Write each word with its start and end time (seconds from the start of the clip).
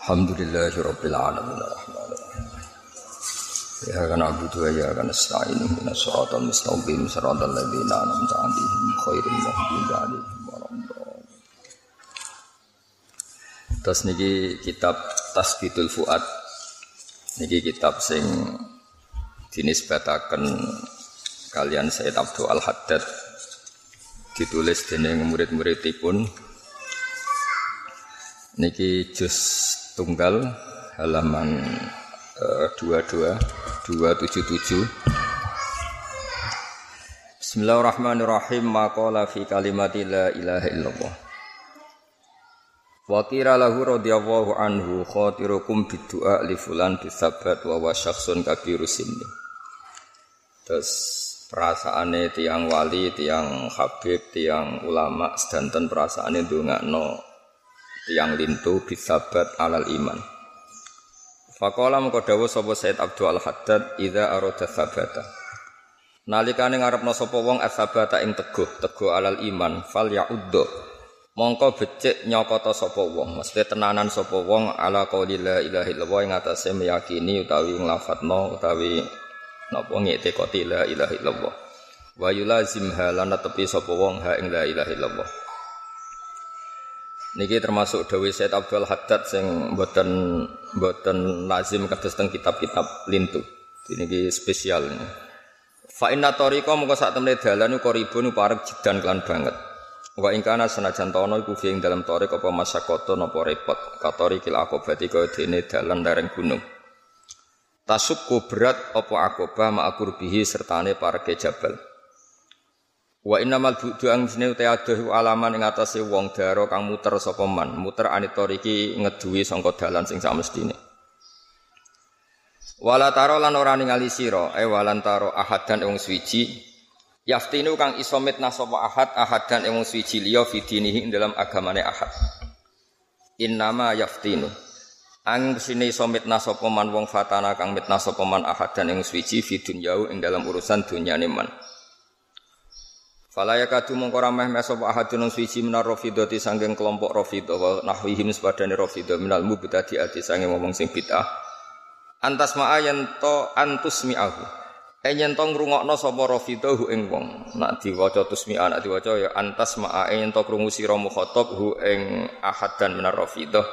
Alhamdulillahirabbil. 0.00 1.12
Ya 3.92 4.00
kana 4.08 4.32
abudu 4.32 4.64
wa 4.64 4.72
ya 4.72 4.96
kana 4.96 5.12
nasta'in 5.12 5.60
ihdinas 5.60 6.00
siratal 6.00 6.44
mustaqim 6.44 7.04
siratal 7.04 7.52
ladzina 7.52 7.96
an'amta 8.00 8.36
'alaihim 8.40 8.84
khairil 9.04 9.38
maghdubi 9.44 9.92
'alaihim 9.92 10.40
waladdallin. 10.48 11.24
Terus 13.84 14.00
niki 14.08 14.32
kitab 14.64 14.96
Tasbitul 15.36 15.92
Fuad. 15.92 16.24
Niki 17.40 17.60
kitab 17.60 18.00
sing 18.00 18.24
dinisbataken 19.52 20.44
kalian 21.52 21.92
Sayyid 21.92 22.16
Abdul 22.16 22.48
Al 22.48 22.60
Haddad 22.64 23.04
ditulis 24.36 24.80
dening 24.88 25.28
murid-muridipun 25.28 26.24
niki 28.60 29.12
juz 29.16 29.36
tunggal 29.94 30.44
halaman 30.98 31.58
dua 32.78 33.02
dua 33.08 33.36
dua 33.84 34.10
tujuh 34.16 34.44
tujuh. 34.46 34.84
Bismillahirrahmanirrahim. 37.40 38.62
Maqala 38.62 39.26
fi 39.26 39.42
kalimati 39.42 40.06
la 40.06 40.30
ilaha 40.30 40.68
illallah. 40.70 41.14
Wa 43.10 43.26
qira 43.26 43.58
lahu 43.58 43.98
radhiyallahu 43.98 44.54
anhu 44.54 45.02
khatirukum 45.02 45.90
biddu'a 45.90 46.46
li 46.46 46.54
fulan 46.54 47.02
bisabat 47.02 47.66
wa 47.66 47.82
wa 47.82 47.90
syakhsun 47.90 48.46
kabiru 48.46 48.86
sinni. 48.86 49.26
Terus 50.62 50.90
perasaane 51.50 52.30
tiang 52.30 52.70
wali, 52.70 53.10
tiang 53.10 53.66
habib, 53.74 54.30
tiang 54.30 54.86
ulama 54.86 55.34
sedanten 55.34 55.90
perasaane 55.90 56.46
ndongakno 56.46 57.29
tiang 58.08 58.38
lintu 58.38 58.80
bisabat 58.86 59.60
alal 59.60 59.84
iman 59.90 60.20
Faqala 61.60 62.00
mengko 62.00 62.24
dawuh 62.24 62.48
sapa 62.48 62.72
Said 62.72 62.96
Abdul 62.96 63.36
Al 63.36 63.40
Haddad 63.44 64.00
idza 64.00 64.32
arada 64.32 64.64
sabata 64.64 65.40
Nalikane 66.30 66.78
ngarepno 66.78 67.10
sapa 67.10 67.42
wong 67.42 67.58
asabata 67.58 68.22
ing 68.22 68.38
teguh, 68.38 68.78
teguh 68.78 69.10
alal 69.10 69.42
iman, 69.42 69.82
fal 69.82 70.06
ya'uddu. 70.06 70.62
Mongko 71.34 71.74
becik 71.74 72.28
nyokota 72.30 72.70
sapa 72.70 73.02
wong, 73.02 73.40
mesti 73.40 73.66
tenanan 73.66 74.12
sapa 74.12 74.38
wong 74.38 74.70
ala 74.78 75.10
qauli 75.10 75.42
la 75.42 75.58
ilaha 75.58 75.90
illallah 75.90 76.20
ing 76.22 76.32
atase 76.36 76.70
meyakini 76.70 77.42
utawi 77.42 77.74
nglafatno 77.74 78.54
utawi 78.54 79.02
napa 79.74 79.90
ngektekoti 79.90 80.70
la 80.70 80.86
ilaha 80.86 81.14
illallah. 81.18 81.54
Wa 82.14 82.30
yulazimha 82.30 83.10
lan 83.10 83.34
tepi 83.34 83.66
sapa 83.66 83.90
wong 83.90 84.22
ha 84.22 84.38
ing 84.38 84.54
la 84.54 84.68
ilaha 84.70 84.90
illallah. 84.92 85.28
Niki 87.30 87.62
termasuk 87.62 88.10
Dawi 88.10 88.34
Said 88.34 88.50
Abdul 88.50 88.82
Haddad 88.90 89.22
sing 89.22 89.78
mboten 89.78 90.42
mboten 90.74 91.46
lazim 91.46 91.86
kados 91.86 92.18
teng 92.18 92.26
kitab-kitab 92.26 93.06
lintu. 93.06 93.38
Niki 93.86 94.34
spesial. 94.34 94.90
Fa 95.86 96.10
inna 96.10 96.34
tariqa 96.34 96.74
mengko 96.74 96.98
sak 96.98 97.14
temne 97.14 97.38
dalan 97.38 97.78
uga 97.78 97.90
ribun 97.94 98.34
parek 98.34 98.66
jidan 98.66 98.98
kelan 98.98 99.22
banget. 99.22 99.54
Wa 100.18 100.34
ing 100.34 100.42
kana 100.42 100.66
senajan 100.66 101.14
tono 101.14 101.38
iku 101.38 101.54
fi 101.54 101.70
ing 101.70 101.78
dalam 101.78 102.02
tarik 102.02 102.34
apa 102.34 102.50
masyakoto 102.50 103.14
napa 103.14 103.46
repot. 103.46 103.78
Katori 104.02 104.42
kil 104.42 104.58
akobati 104.58 105.06
kaya 105.06 105.30
dene 105.30 105.62
dalan 105.70 106.02
lereng 106.02 106.34
gunung. 106.34 106.58
Tasukku 107.86 108.50
berat 108.50 108.90
apa 108.90 109.14
akobah 109.30 109.70
bihi 110.18 110.42
sertane 110.42 110.98
pareke 110.98 111.38
jabal. 111.38 111.89
Wa 113.20 113.36
innamal 113.36 113.76
budu 113.76 114.08
ang 114.08 114.32
sine 114.32 114.48
uta 114.48 114.64
adoh 114.64 115.12
alaman 115.12 115.60
ing 115.60 115.62
atase 115.68 116.00
wong 116.00 116.32
daro 116.32 116.64
kang 116.72 116.88
muter 116.88 117.20
sapa 117.20 117.44
man, 117.44 117.76
muter 117.76 118.08
anitor 118.08 118.48
iki 118.48 118.96
ngeduwi 118.96 119.44
sangka 119.44 119.76
dalan 119.76 120.08
sing 120.08 120.24
samestine. 120.24 120.72
Wala 122.80 123.12
taro 123.12 123.36
lan 123.36 123.52
ora 123.60 123.76
ningali 123.76 124.08
sira, 124.08 124.56
e 124.56 124.64
walan 124.64 125.04
taro 125.04 125.36
ahadan 125.36 125.84
wong 125.84 126.00
swiji 126.00 126.64
yaftinu 127.28 127.76
kang 127.76 128.00
iso 128.00 128.16
mitnah 128.24 128.48
sapa 128.48 128.88
ahad 128.88 129.12
ahadan 129.12 129.68
wong 129.68 129.84
swiji 129.84 130.24
liya 130.24 130.48
fidinihi 130.48 131.04
ing 131.04 131.12
dalam 131.12 131.36
agamane 131.36 131.84
ahad. 131.84 132.08
Innama 133.36 133.92
yaftinu. 133.92 134.48
Ang 135.28 135.60
sine 135.60 135.92
iso 135.92 136.08
mitnah 136.08 136.40
sapa 136.40 136.64
man 136.72 136.88
wong 136.88 137.04
fatana 137.04 137.52
kang 137.52 137.76
mitnah 137.76 138.00
sapa 138.00 138.24
man 138.24 138.48
ahadan 138.48 138.96
wong 138.96 139.04
swiji 139.04 139.44
fi 139.44 139.60
dunyau 139.60 140.08
ing 140.08 140.24
dalam 140.24 140.40
urusan 140.48 140.88
dunyane 140.88 141.28
man. 141.28 141.52
Fala 143.40 143.56
yakadu 143.56 143.96
mongko 143.96 144.20
rameh 144.20 144.52
meh 144.52 144.60
sapa 144.60 144.92
ahadun 144.92 145.32
swiji 145.32 145.64
minar 145.64 145.80
rafidati 145.80 146.36
sanging 146.36 146.76
kelompok 146.76 147.08
rafidah 147.08 147.56
wa 147.56 147.80
nahwihim 147.80 148.28
sepadane 148.36 148.76
rafidah 148.76 149.16
minal 149.16 149.40
mubtadi'ati 149.48 150.20
sanging 150.20 150.52
ngomong 150.52 150.76
sing 150.76 150.92
bid'ah. 150.92 151.24
Antas 152.20 152.52
ma'a 152.60 152.84
to 153.16 153.48
antus 153.56 154.04
mi'ahu. 154.04 154.44
E 155.00 155.16
yen 155.16 155.32
ngrungokno 155.40 155.96
sapa 155.96 156.20
rafidahu 156.28 156.92
ing 156.92 157.08
wong. 157.08 157.56
Nak 157.56 157.80
diwaca 157.80 158.28
tusmi'a 158.28 158.76
nak 158.76 158.84
diwaca 158.84 159.16
ya 159.16 159.32
antas 159.32 159.80
ma'a. 159.80 160.12
Yen 160.12 160.36
to 160.36 160.44
krungu 160.44 160.68
sira 160.68 161.00
mukhatab 161.00 161.48
hu 161.56 161.80
ing 161.80 162.28
ahadan 162.44 162.92
minar 162.92 163.16
rafidah 163.16 163.64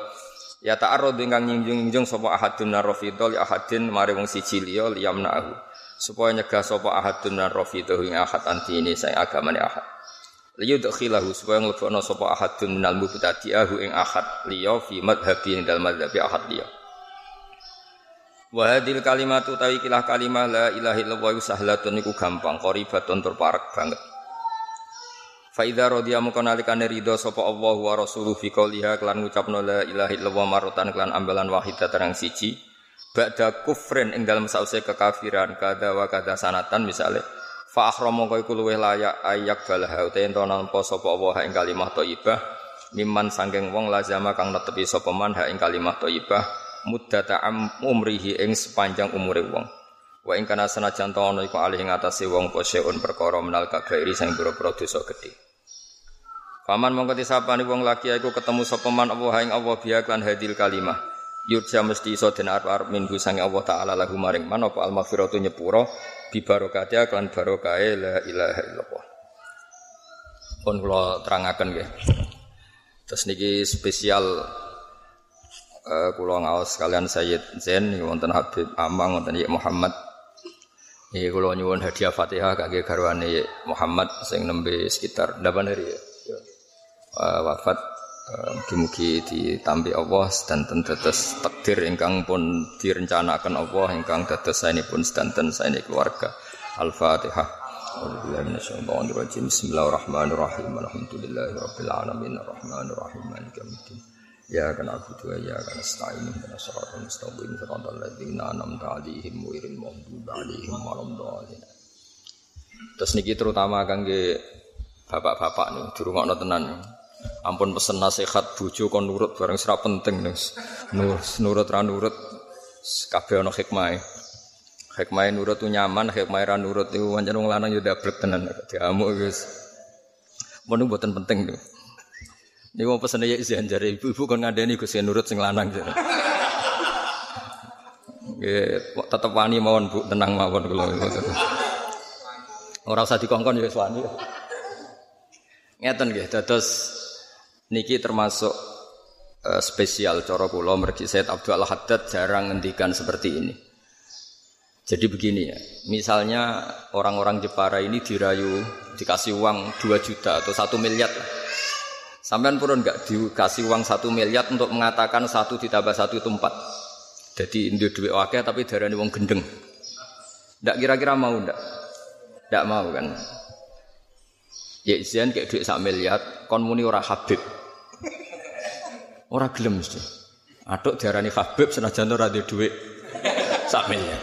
ya 0.64 0.80
ta'arrud 0.80 1.20
ingkang 1.20 1.44
nyingjung-nyingjung 1.44 2.08
sapa 2.10 2.34
ahadun 2.34 2.72
minar 2.72 2.88
rafidah 2.88 3.30
li 3.30 3.38
ahadin 3.38 3.94
mari 3.94 4.16
wong 4.16 4.26
siji 4.26 4.64
liya 4.64 4.90
liyamna'ahu 4.90 5.67
supaya 5.98 6.38
nyegah 6.38 6.62
sapa 6.62 6.94
ahadun 6.94 7.38
minar 7.38 7.52
rafidah 7.52 7.98
ing 8.06 8.14
ahad 8.14 8.46
anti 8.46 8.78
ini 8.78 8.94
saya 8.94 9.26
agamane 9.26 9.58
ahad 9.58 9.84
liyudkhilahu 10.62 11.34
supaya 11.34 11.62
nglebokno 11.62 12.02
sapa 12.06 12.38
ahadun 12.38 12.78
minal 12.78 12.98
mubtadi'ahu 12.98 13.82
ing 13.82 13.92
ahad 13.94 14.46
liya 14.50 14.78
fi 14.82 15.02
madhhabi 15.02 15.58
ing 15.58 15.62
dalem 15.66 15.86
madhhabi 15.86 16.18
ahad 16.22 16.46
liya 16.50 16.68
Wa 18.48 18.80
hadil 18.80 19.04
kalimatu 19.04 19.60
tawi 19.60 19.84
kilah 19.84 20.08
kalimah 20.08 20.48
la 20.48 20.66
ilaha 20.72 20.96
illallah 21.04 21.36
sahlatun 21.44 22.00
niku 22.00 22.16
gampang 22.16 22.56
qaribatun 22.64 23.20
tur 23.20 23.36
parek 23.36 23.76
banget. 23.76 24.00
Fa 25.52 25.68
idza 25.68 25.92
radiya 25.92 26.24
moko 26.24 26.40
nalikane 26.40 26.88
ridho 26.88 27.20
sapa 27.20 27.44
Allah 27.44 27.76
wa 27.76 27.94
rasuluhu 28.00 28.40
fi 28.40 28.48
qouliha 28.48 29.04
kelan 29.04 29.20
ngucapno 29.20 29.60
la 29.60 29.84
ilaha 29.84 30.16
illallah 30.16 30.46
marotan 30.48 30.96
kelan 30.96 31.12
ambalan 31.12 31.52
wahidah 31.52 31.92
terang 31.92 32.16
siji. 32.16 32.56
Ba'da 33.18 33.66
kufrin 33.66 34.14
ing 34.14 34.30
dalem 34.30 34.46
sause 34.46 34.86
kekafiran 34.86 35.58
kada 35.58 35.98
wa 35.98 36.06
kada 36.06 36.38
sanatan 36.38 36.86
misale 36.86 37.26
fa 37.74 37.90
akhramu 37.90 38.30
kaya 38.30 38.46
luweh 38.54 38.78
layak 38.78 39.22
ayak 39.26 39.66
balaha 39.66 40.06
utawa 40.06 40.26
ento 40.26 40.42
nampa 40.46 40.80
sapa 40.86 41.08
Allah 41.10 41.36
ing 41.46 41.52
kalimah 41.54 41.90
thayyibah 41.94 42.40
mimman 42.94 43.34
sangking 43.34 43.74
wong 43.74 43.90
lazama 43.90 44.38
kang 44.38 44.54
netepi 44.54 44.86
sapa 44.86 45.10
man 45.12 45.34
ha 45.34 45.50
ing 45.50 45.58
kalimah 45.58 45.98
thayyibah 45.98 46.68
muddata 46.88 47.44
umrihi 47.84 48.40
ing 48.40 48.56
sepanjang 48.56 49.12
umure 49.12 49.44
wong. 49.44 49.68
Wa 50.24 50.36
ing 50.40 50.48
kana 50.48 50.68
senajan 50.68 51.12
ta 51.12 51.24
ana 51.28 51.44
iku 51.44 51.60
alih 51.60 51.84
ing 51.84 51.92
atase 51.92 52.28
wong 52.28 52.52
poseun 52.52 53.00
perkara 53.04 53.40
menal 53.44 53.68
kabairi 53.72 54.16
sing 54.16 54.36
pira-pira 54.36 54.76
dosa 54.76 55.04
gedhe. 55.04 55.32
Paman 56.68 56.92
mongko 56.92 57.16
disapani 57.16 57.64
wong 57.64 57.84
laki 57.84 58.12
iku 58.12 58.36
ketemu 58.36 58.64
sapa 58.68 58.92
man 58.92 59.12
Allah 59.12 59.36
ing 59.44 59.52
Allah 59.56 59.76
biya 59.80 60.04
hadil 60.04 60.56
kalimah. 60.56 61.17
Yurja 61.48 61.80
mesti 61.80 62.12
iso 62.12 62.36
den 62.36 62.52
arep 62.52 62.92
minggu 62.92 63.16
sange 63.16 63.40
Allah 63.40 63.64
taala 63.64 63.94
lahu 63.96 64.20
maring 64.20 64.44
man 64.44 64.68
apa 64.68 64.84
al 64.84 64.92
maghfiratu 64.92 65.40
nyepuro 65.40 65.88
bi 66.28 66.44
barokati 66.44 67.00
kan 67.08 67.32
barokahe 67.32 67.96
la 67.96 68.20
ilaha 68.28 68.62
illallah. 68.68 69.04
Pun 70.68 70.76
kula 70.84 71.24
terangaken 71.24 71.68
nggih. 71.72 71.90
Terus 73.08 73.24
niki 73.32 73.64
spesial 73.64 74.44
uh, 75.88 76.10
kula 76.20 76.44
ngaos 76.44 76.76
kalian 76.76 77.08
Sayyid 77.08 77.64
Zain 77.64 77.96
wonten 78.04 78.36
Habib 78.36 78.68
Amang 78.76 79.24
wonten 79.24 79.40
Muhammad. 79.48 79.96
Iki 81.16 81.32
kula 81.32 81.56
nyuwun 81.56 81.80
hadiah 81.80 82.12
Fatihah 82.12 82.60
kangge 82.60 82.84
garwane 82.84 83.48
Muhammad 83.64 84.12
sing 84.28 84.44
nembe 84.44 84.92
sekitar 84.92 85.40
8 85.40 85.48
hari 85.48 85.88
ya. 85.88 86.00
Uh, 87.16 87.40
wafat 87.48 87.97
mugi-mugi 88.28 89.20
uh, 89.20 89.24
ditampi 89.24 89.96
Allah 89.96 90.28
sedanten 90.28 90.84
dados 90.84 91.40
takdir 91.40 91.80
ingkang 91.88 92.28
pun 92.28 92.68
direncanakan 92.76 93.56
Allah 93.56 93.96
ingkang 93.96 94.28
dados 94.28 94.68
saenipun 94.68 95.00
sedanten 95.00 95.56
saene 95.56 95.80
keluarga. 95.88 96.36
Al-Fatihah. 96.76 97.48
Bismillahirrahmanirrahim. 98.28 100.72
Alhamdulillahirabbil 100.76 101.90
alamin. 101.90 102.36
Arrahmanirrahim. 102.36 103.24
Ya 104.48 104.72
kana 104.76 105.00
abudu 105.00 105.32
ya 105.44 105.60
kana 105.60 105.76
nasta'in 105.80 106.32
kana 106.32 106.56
shiratal 106.56 107.04
mustaqim 107.04 107.52
shiratal 107.60 108.00
ladzina 108.00 108.56
an'amta 108.56 108.96
'alaihim 108.96 109.44
ghairil 109.44 109.76
maghdubi 109.76 110.24
'alaihim 110.24 110.76
waladdallin. 110.84 111.62
Terus 112.96 113.12
niki 113.16 113.36
terutama 113.36 113.84
kangge 113.88 114.40
bapak-bapak 115.08 115.68
nih 115.76 115.86
dirungokno 115.96 116.36
tenan. 116.40 116.64
Ampun 117.48 117.72
pesen 117.72 118.04
nasihat 118.04 118.60
bojo 118.60 118.92
kon 118.92 119.08
nurut 119.08 119.40
bareng 119.40 119.56
sira 119.56 119.80
penting 119.80 120.20
nus. 120.20 120.58
Nurut 121.40 121.68
ra 121.72 121.80
nurut 121.80 122.12
kabeh 123.12 123.40
ana 123.40 123.52
hikmahe. 123.56 124.04
Hikmahe 124.98 125.30
nurut 125.30 125.62
tu 125.62 125.70
nyaman, 125.70 126.10
hikmahe 126.10 126.44
ra 126.44 126.58
nurut 126.58 126.90
iku 126.92 127.16
pancen 127.16 127.38
wong 127.38 127.48
lanang 127.48 127.70
yo 127.72 127.80
dablek 127.80 128.18
tenan 128.20 128.50
diamuk 128.68 129.14
wis. 129.16 129.46
Mun 130.68 130.84
mboten 130.90 131.16
penting 131.16 131.48
tuh. 131.54 131.60
Ini 132.76 132.84
mau 132.84 133.00
pesen 133.00 133.24
ya 133.24 133.38
izin 133.38 133.66
jari 133.66 133.98
ibu-ibu 133.98 134.28
kan 134.30 134.44
ngadeni 134.44 134.76
Gus 134.78 134.94
nurut 135.00 135.26
sing 135.26 135.40
lanang 135.40 135.72
jare. 135.72 135.94
Nggih, 138.38 139.02
tetep 139.08 139.32
wani 139.34 139.58
mawon 139.58 139.90
Bu, 139.90 140.06
tenang 140.06 140.38
mawon 140.38 140.68
kula. 140.68 140.86
Ora 142.86 143.02
usah 143.02 143.18
dikongkon 143.18 143.58
ya 143.58 143.72
wani. 143.72 144.04
Ngeten 145.82 146.08
nggih, 146.14 146.30
dados 146.30 146.97
niki 147.72 148.00
termasuk 148.00 148.54
uh, 149.44 149.62
spesial 149.64 150.24
cara 150.24 150.48
kula 150.48 150.76
mergi 150.80 151.08
Said 151.08 151.28
Abdul 151.28 151.64
Haddad 151.64 152.08
jarang 152.08 152.52
ngendikan 152.52 152.92
seperti 152.96 153.30
ini. 153.32 153.54
Jadi 154.88 155.06
begini 155.12 155.52
ya, 155.52 155.60
misalnya 155.92 156.64
orang-orang 156.96 157.44
Jepara 157.44 157.84
ini 157.84 158.00
dirayu 158.00 158.64
dikasih 158.96 159.36
uang 159.36 159.84
2 159.84 160.00
juta 160.00 160.40
atau 160.40 160.56
1 160.56 160.80
miliar. 160.80 161.12
Sampean 162.24 162.56
pun 162.56 162.72
enggak 162.72 163.04
dikasih 163.04 163.68
uang 163.68 163.84
1 163.84 164.00
miliar 164.16 164.48
untuk 164.48 164.72
mengatakan 164.72 165.28
satu 165.28 165.60
ditambah 165.60 165.92
satu 165.92 166.24
itu 166.24 166.32
empat. 166.32 166.54
Jadi 167.36 167.68
ini 167.68 167.76
duit 167.76 168.16
wakil 168.16 168.48
tapi 168.48 168.64
darah 168.64 168.88
wong 168.96 169.12
gendeng. 169.12 169.44
Ndak 170.64 170.76
kira-kira 170.80 171.14
mau 171.20 171.36
ndak? 171.36 171.60
Ndak 172.48 172.64
mau 172.64 172.88
kan? 172.90 173.12
Ya 174.88 174.96
izin 174.96 175.36
kayak 175.36 175.52
duit 175.52 175.68
sak 175.68 175.84
miliar, 175.84 176.48
kon 176.48 176.64
muni 176.64 176.82
ora 176.88 177.04
Habib. 177.04 177.57
Ora 179.28 179.52
gelem 179.52 179.84
mesti. 179.84 180.00
Aduk 180.68 180.96
diarani 181.00 181.28
Habib 181.32 181.72
senajan 181.72 182.12
ora 182.16 182.32
duit 182.32 182.72
sak 183.68 183.92
miliar. 183.92 184.20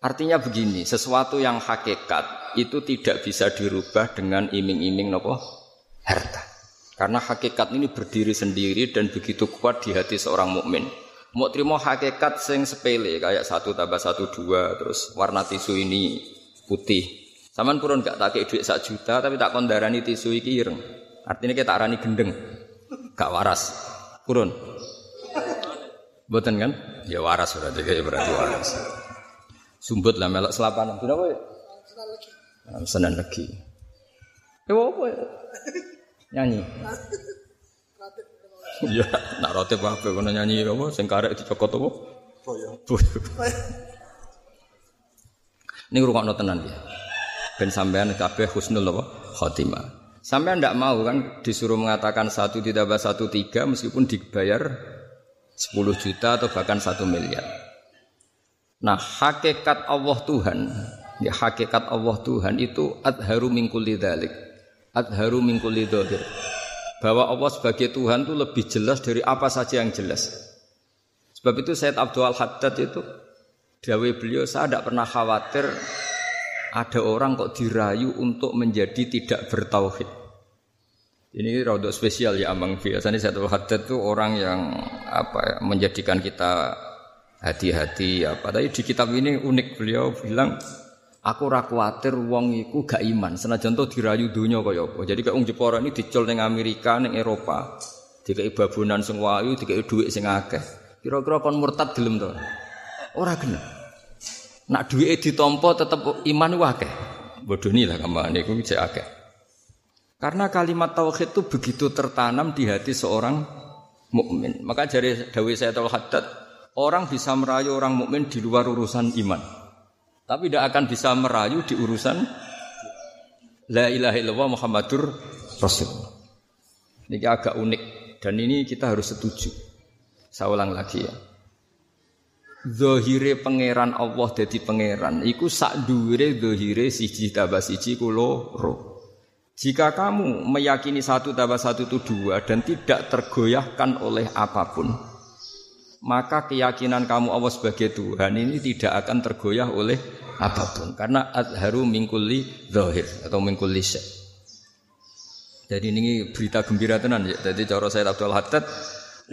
Artinya 0.00 0.40
begini, 0.40 0.84
sesuatu 0.88 1.36
yang 1.36 1.60
hakikat 1.60 2.56
itu 2.56 2.80
tidak 2.84 3.20
bisa 3.26 3.52
dirubah 3.52 4.16
dengan 4.16 4.48
iming-iming 4.48 5.12
nopo 5.12 5.36
harta. 6.04 6.40
Karena 6.96 7.20
hakikat 7.20 7.76
ini 7.76 7.92
berdiri 7.92 8.32
sendiri 8.32 8.88
dan 8.88 9.12
begitu 9.12 9.52
kuat 9.52 9.84
di 9.84 9.92
hati 9.92 10.16
seorang 10.16 10.48
mukmin. 10.48 10.88
Mau 11.36 11.52
terima 11.52 11.76
hakikat 11.76 12.40
sing 12.40 12.64
sepele 12.64 13.20
kayak 13.20 13.44
satu 13.44 13.76
tambah 13.76 14.00
satu 14.00 14.32
dua 14.32 14.72
terus 14.80 15.12
warna 15.12 15.44
tisu 15.44 15.76
ini 15.76 16.16
putih. 16.64 17.04
Saman 17.52 17.76
purun 17.76 18.00
gak 18.00 18.16
tak 18.16 18.40
duit 18.48 18.64
sak 18.64 18.80
juta 18.88 19.20
tapi 19.20 19.36
tak 19.36 19.52
kondarani 19.52 20.00
tisu 20.00 20.32
iki 20.32 20.64
ireng. 20.64 20.80
Artinya 21.26 21.54
kita 21.58 21.74
arani 21.74 21.98
gendeng, 21.98 22.30
gak 23.18 23.34
waras. 23.34 23.74
Purun. 24.22 24.54
Boten 26.30 26.58
kan? 26.58 26.70
Ya 27.06 27.18
waras 27.22 27.54
berarti 27.58 27.82
kayak 27.82 28.06
berarti 28.06 28.30
waras. 28.30 28.68
Sumbut 29.82 30.18
lah 30.18 30.30
melok 30.30 30.54
selapan. 30.54 30.98
Tidak 30.98 31.14
apa 31.14 31.24
ya? 31.30 31.38
Senan 32.86 33.14
lagi. 33.14 33.46
Ya 34.66 34.74
apa 34.74 35.02
ya? 35.06 35.18
Nyanyi. 36.34 36.60
Iya, 38.86 39.06
nak 39.40 39.54
rotip 39.56 39.80
apa 39.80 40.04
kono 40.04 40.28
nyanyi 40.30 40.66
apa 40.66 40.90
sing 40.90 41.06
karek 41.06 41.38
dicokot 41.38 41.70
apa? 41.74 41.88
Boyo. 42.42 42.68
Boyo. 42.86 43.10
Ini 45.90 45.98
rungokno 46.02 46.34
tenan 46.34 46.66
ya. 46.66 46.74
Ben 47.58 47.70
sampean 47.70 48.14
kabeh 48.18 48.50
husnul 48.50 48.86
apa? 48.90 49.02
Khotimah. 49.38 50.05
Sampean 50.26 50.58
ndak 50.58 50.74
mau 50.74 51.06
kan 51.06 51.38
disuruh 51.46 51.78
mengatakan 51.78 52.26
satu 52.26 52.58
ditambah 52.58 52.98
satu 52.98 53.30
tiga 53.30 53.62
meskipun 53.62 54.10
dibayar 54.10 54.58
10 55.54 56.02
juta 56.02 56.34
atau 56.34 56.50
bahkan 56.50 56.82
satu 56.82 57.06
miliar. 57.06 57.46
Nah, 58.82 58.98
hakikat 58.98 59.86
Allah 59.86 60.18
Tuhan, 60.26 60.66
ya 61.22 61.30
hakikat 61.30 61.86
Allah 61.86 62.18
Tuhan 62.26 62.58
itu 62.58 62.98
adharu 63.06 63.54
min 63.54 63.70
kulli 63.70 63.94
dzalik. 63.94 64.34
Adharu 64.98 65.38
min 65.46 65.62
kulli 65.62 65.86
dzahir. 65.86 66.18
Bahwa 66.98 67.30
Allah 67.30 67.46
sebagai 67.54 67.94
Tuhan 67.94 68.26
itu 68.26 68.34
lebih 68.34 68.66
jelas 68.66 68.98
dari 69.06 69.22
apa 69.22 69.46
saja 69.46 69.78
yang 69.78 69.94
jelas. 69.94 70.26
Sebab 71.38 71.54
itu 71.62 71.78
Said 71.78 72.02
Abdul 72.02 72.34
Haddad 72.34 72.74
itu 72.82 72.98
dawe 73.78 74.08
beliau 74.18 74.42
saya 74.42 74.66
tidak 74.66 74.90
pernah 74.90 75.06
khawatir 75.06 75.70
ada 76.72 77.00
orang 77.04 77.38
kok 77.38 77.54
dirayu 77.54 78.16
untuk 78.18 78.56
menjadi 78.56 79.06
tidak 79.06 79.50
bertauhid. 79.52 80.08
Ini 81.36 81.60
rodok 81.60 81.92
spesial 81.92 82.40
ya 82.40 82.56
Amang 82.56 82.80
Biasanya 82.80 83.28
Abdul 83.28 83.52
Haddad 83.52 83.84
itu 83.84 84.00
orang 84.00 84.40
yang 84.40 84.72
apa 85.04 85.40
ya, 85.44 85.56
menjadikan 85.60 86.16
kita 86.16 86.72
hati-hati 87.44 88.24
apa. 88.24 88.48
Tapi 88.48 88.72
di 88.72 88.80
kitab 88.80 89.12
ini 89.12 89.36
unik 89.36 89.76
beliau 89.76 90.16
bilang 90.16 90.56
aku 91.20 91.42
ora 91.44 91.68
kuwatir 91.68 92.16
wong 92.16 92.56
iku 92.56 92.88
gak 92.88 93.04
iman 93.04 93.36
senajan 93.36 93.76
to 93.76 93.84
dirayu 93.84 94.32
donya 94.32 94.64
kaya 94.64 94.88
apa. 94.88 95.04
Jadi 95.04 95.20
kayak 95.20 95.36
wong 95.36 95.44
Jepara 95.44 95.76
ini 95.84 95.92
dicul 95.92 96.24
ning 96.24 96.40
Amerika 96.40 96.96
ning 96.96 97.12
Eropa. 97.12 97.76
Dikai 98.24 98.50
babunan 98.56 99.04
sing 99.04 99.20
wayu, 99.20 99.54
dikai 99.54 99.84
dhuwit 99.84 100.08
sing 100.08 100.24
akeh. 100.24 100.64
Kira-kira 101.04 101.38
kon 101.38 101.60
murtad 101.60 101.92
gelem 101.92 102.16
to? 102.16 102.32
Ora 103.14 103.36
gelem. 103.36 103.75
Nak 104.66 104.82
duwike 104.90 105.22
ditampa 105.30 105.78
tetep 105.78 106.26
iman 106.26 106.52
ku 106.58 106.64
akeh. 106.66 106.92
Bodoni 107.46 107.86
lah 107.86 108.02
kamane 108.02 108.42
iku 108.42 108.58
cek 108.58 108.80
akeh. 108.82 109.06
Karena 110.16 110.50
kalimat 110.50 110.96
tauhid 110.96 111.30
itu 111.30 111.46
begitu 111.46 111.92
tertanam 111.92 112.56
di 112.56 112.66
hati 112.66 112.90
seorang 112.96 113.46
mukmin. 114.10 114.64
Maka 114.64 114.88
dari 114.88 115.28
Dawi 115.30 115.54
Sayyidul 115.54 115.92
Haddad, 115.92 116.24
Orang 116.76 117.08
bisa 117.08 117.32
merayu 117.32 117.72
orang 117.72 117.96
mukmin 117.96 118.28
di 118.28 118.36
luar 118.44 118.68
urusan 118.68 119.16
iman. 119.16 119.40
Tapi 120.28 120.52
tidak 120.52 120.68
akan 120.68 120.84
bisa 120.84 121.08
merayu 121.16 121.64
di 121.64 121.72
urusan 121.72 122.20
La 123.72 123.88
ilaha 123.88 124.20
illallah 124.20 124.48
Muhammadur 124.52 125.02
Rasul. 125.56 125.88
Ini 127.08 127.16
agak 127.24 127.56
unik 127.56 127.82
dan 128.20 128.36
ini 128.36 128.68
kita 128.68 128.92
harus 128.92 129.08
setuju. 129.08 129.48
Saya 130.28 130.52
ulang 130.52 130.76
lagi 130.76 131.00
ya. 131.00 131.14
Zohire 132.64 133.36
pangeran 133.36 133.92
Allah 133.92 134.28
jadi 134.32 134.58
pangeran. 134.64 135.20
Iku 135.22 135.46
sak 135.52 135.84
dure 135.84 136.40
zohire 136.40 136.88
siji 136.88 137.28
tambah 137.30 137.60
siji 137.60 138.00
kulo 138.00 138.56
roh. 138.56 138.78
Jika 139.56 139.92
kamu 139.96 140.44
meyakini 140.44 141.00
satu 141.00 141.32
tambah 141.32 141.56
satu 141.56 141.88
itu 141.88 142.00
dua 142.04 142.44
dan 142.44 142.60
tidak 142.60 143.08
tergoyahkan 143.08 144.04
oleh 144.04 144.28
apa 144.36 144.68
pun, 144.72 144.92
maka 146.04 146.44
keyakinan 146.44 147.08
kamu 147.08 147.32
Allah 147.32 147.48
sebagai 147.48 147.96
Tuhan 147.96 148.36
ini 148.36 148.60
tidak 148.60 149.04
akan 149.04 149.24
tergoyah 149.24 149.72
oleh 149.72 149.96
apa 150.36 150.76
pun 150.76 150.92
karena 150.92 151.32
adharu 151.32 151.88
mingkuli 151.88 152.68
zahir 152.68 153.08
atau 153.24 153.40
mingkuli 153.40 153.80
syekh. 153.80 154.04
Jadi 155.66 155.86
ini 155.90 156.30
berita 156.30 156.62
gembira 156.62 157.00
tenan 157.02 157.26
ya. 157.26 157.34
Jadi 157.40 157.66
cara 157.66 157.90
saya 157.90 158.12
Abdul 158.12 158.30
Haddad 158.30 158.64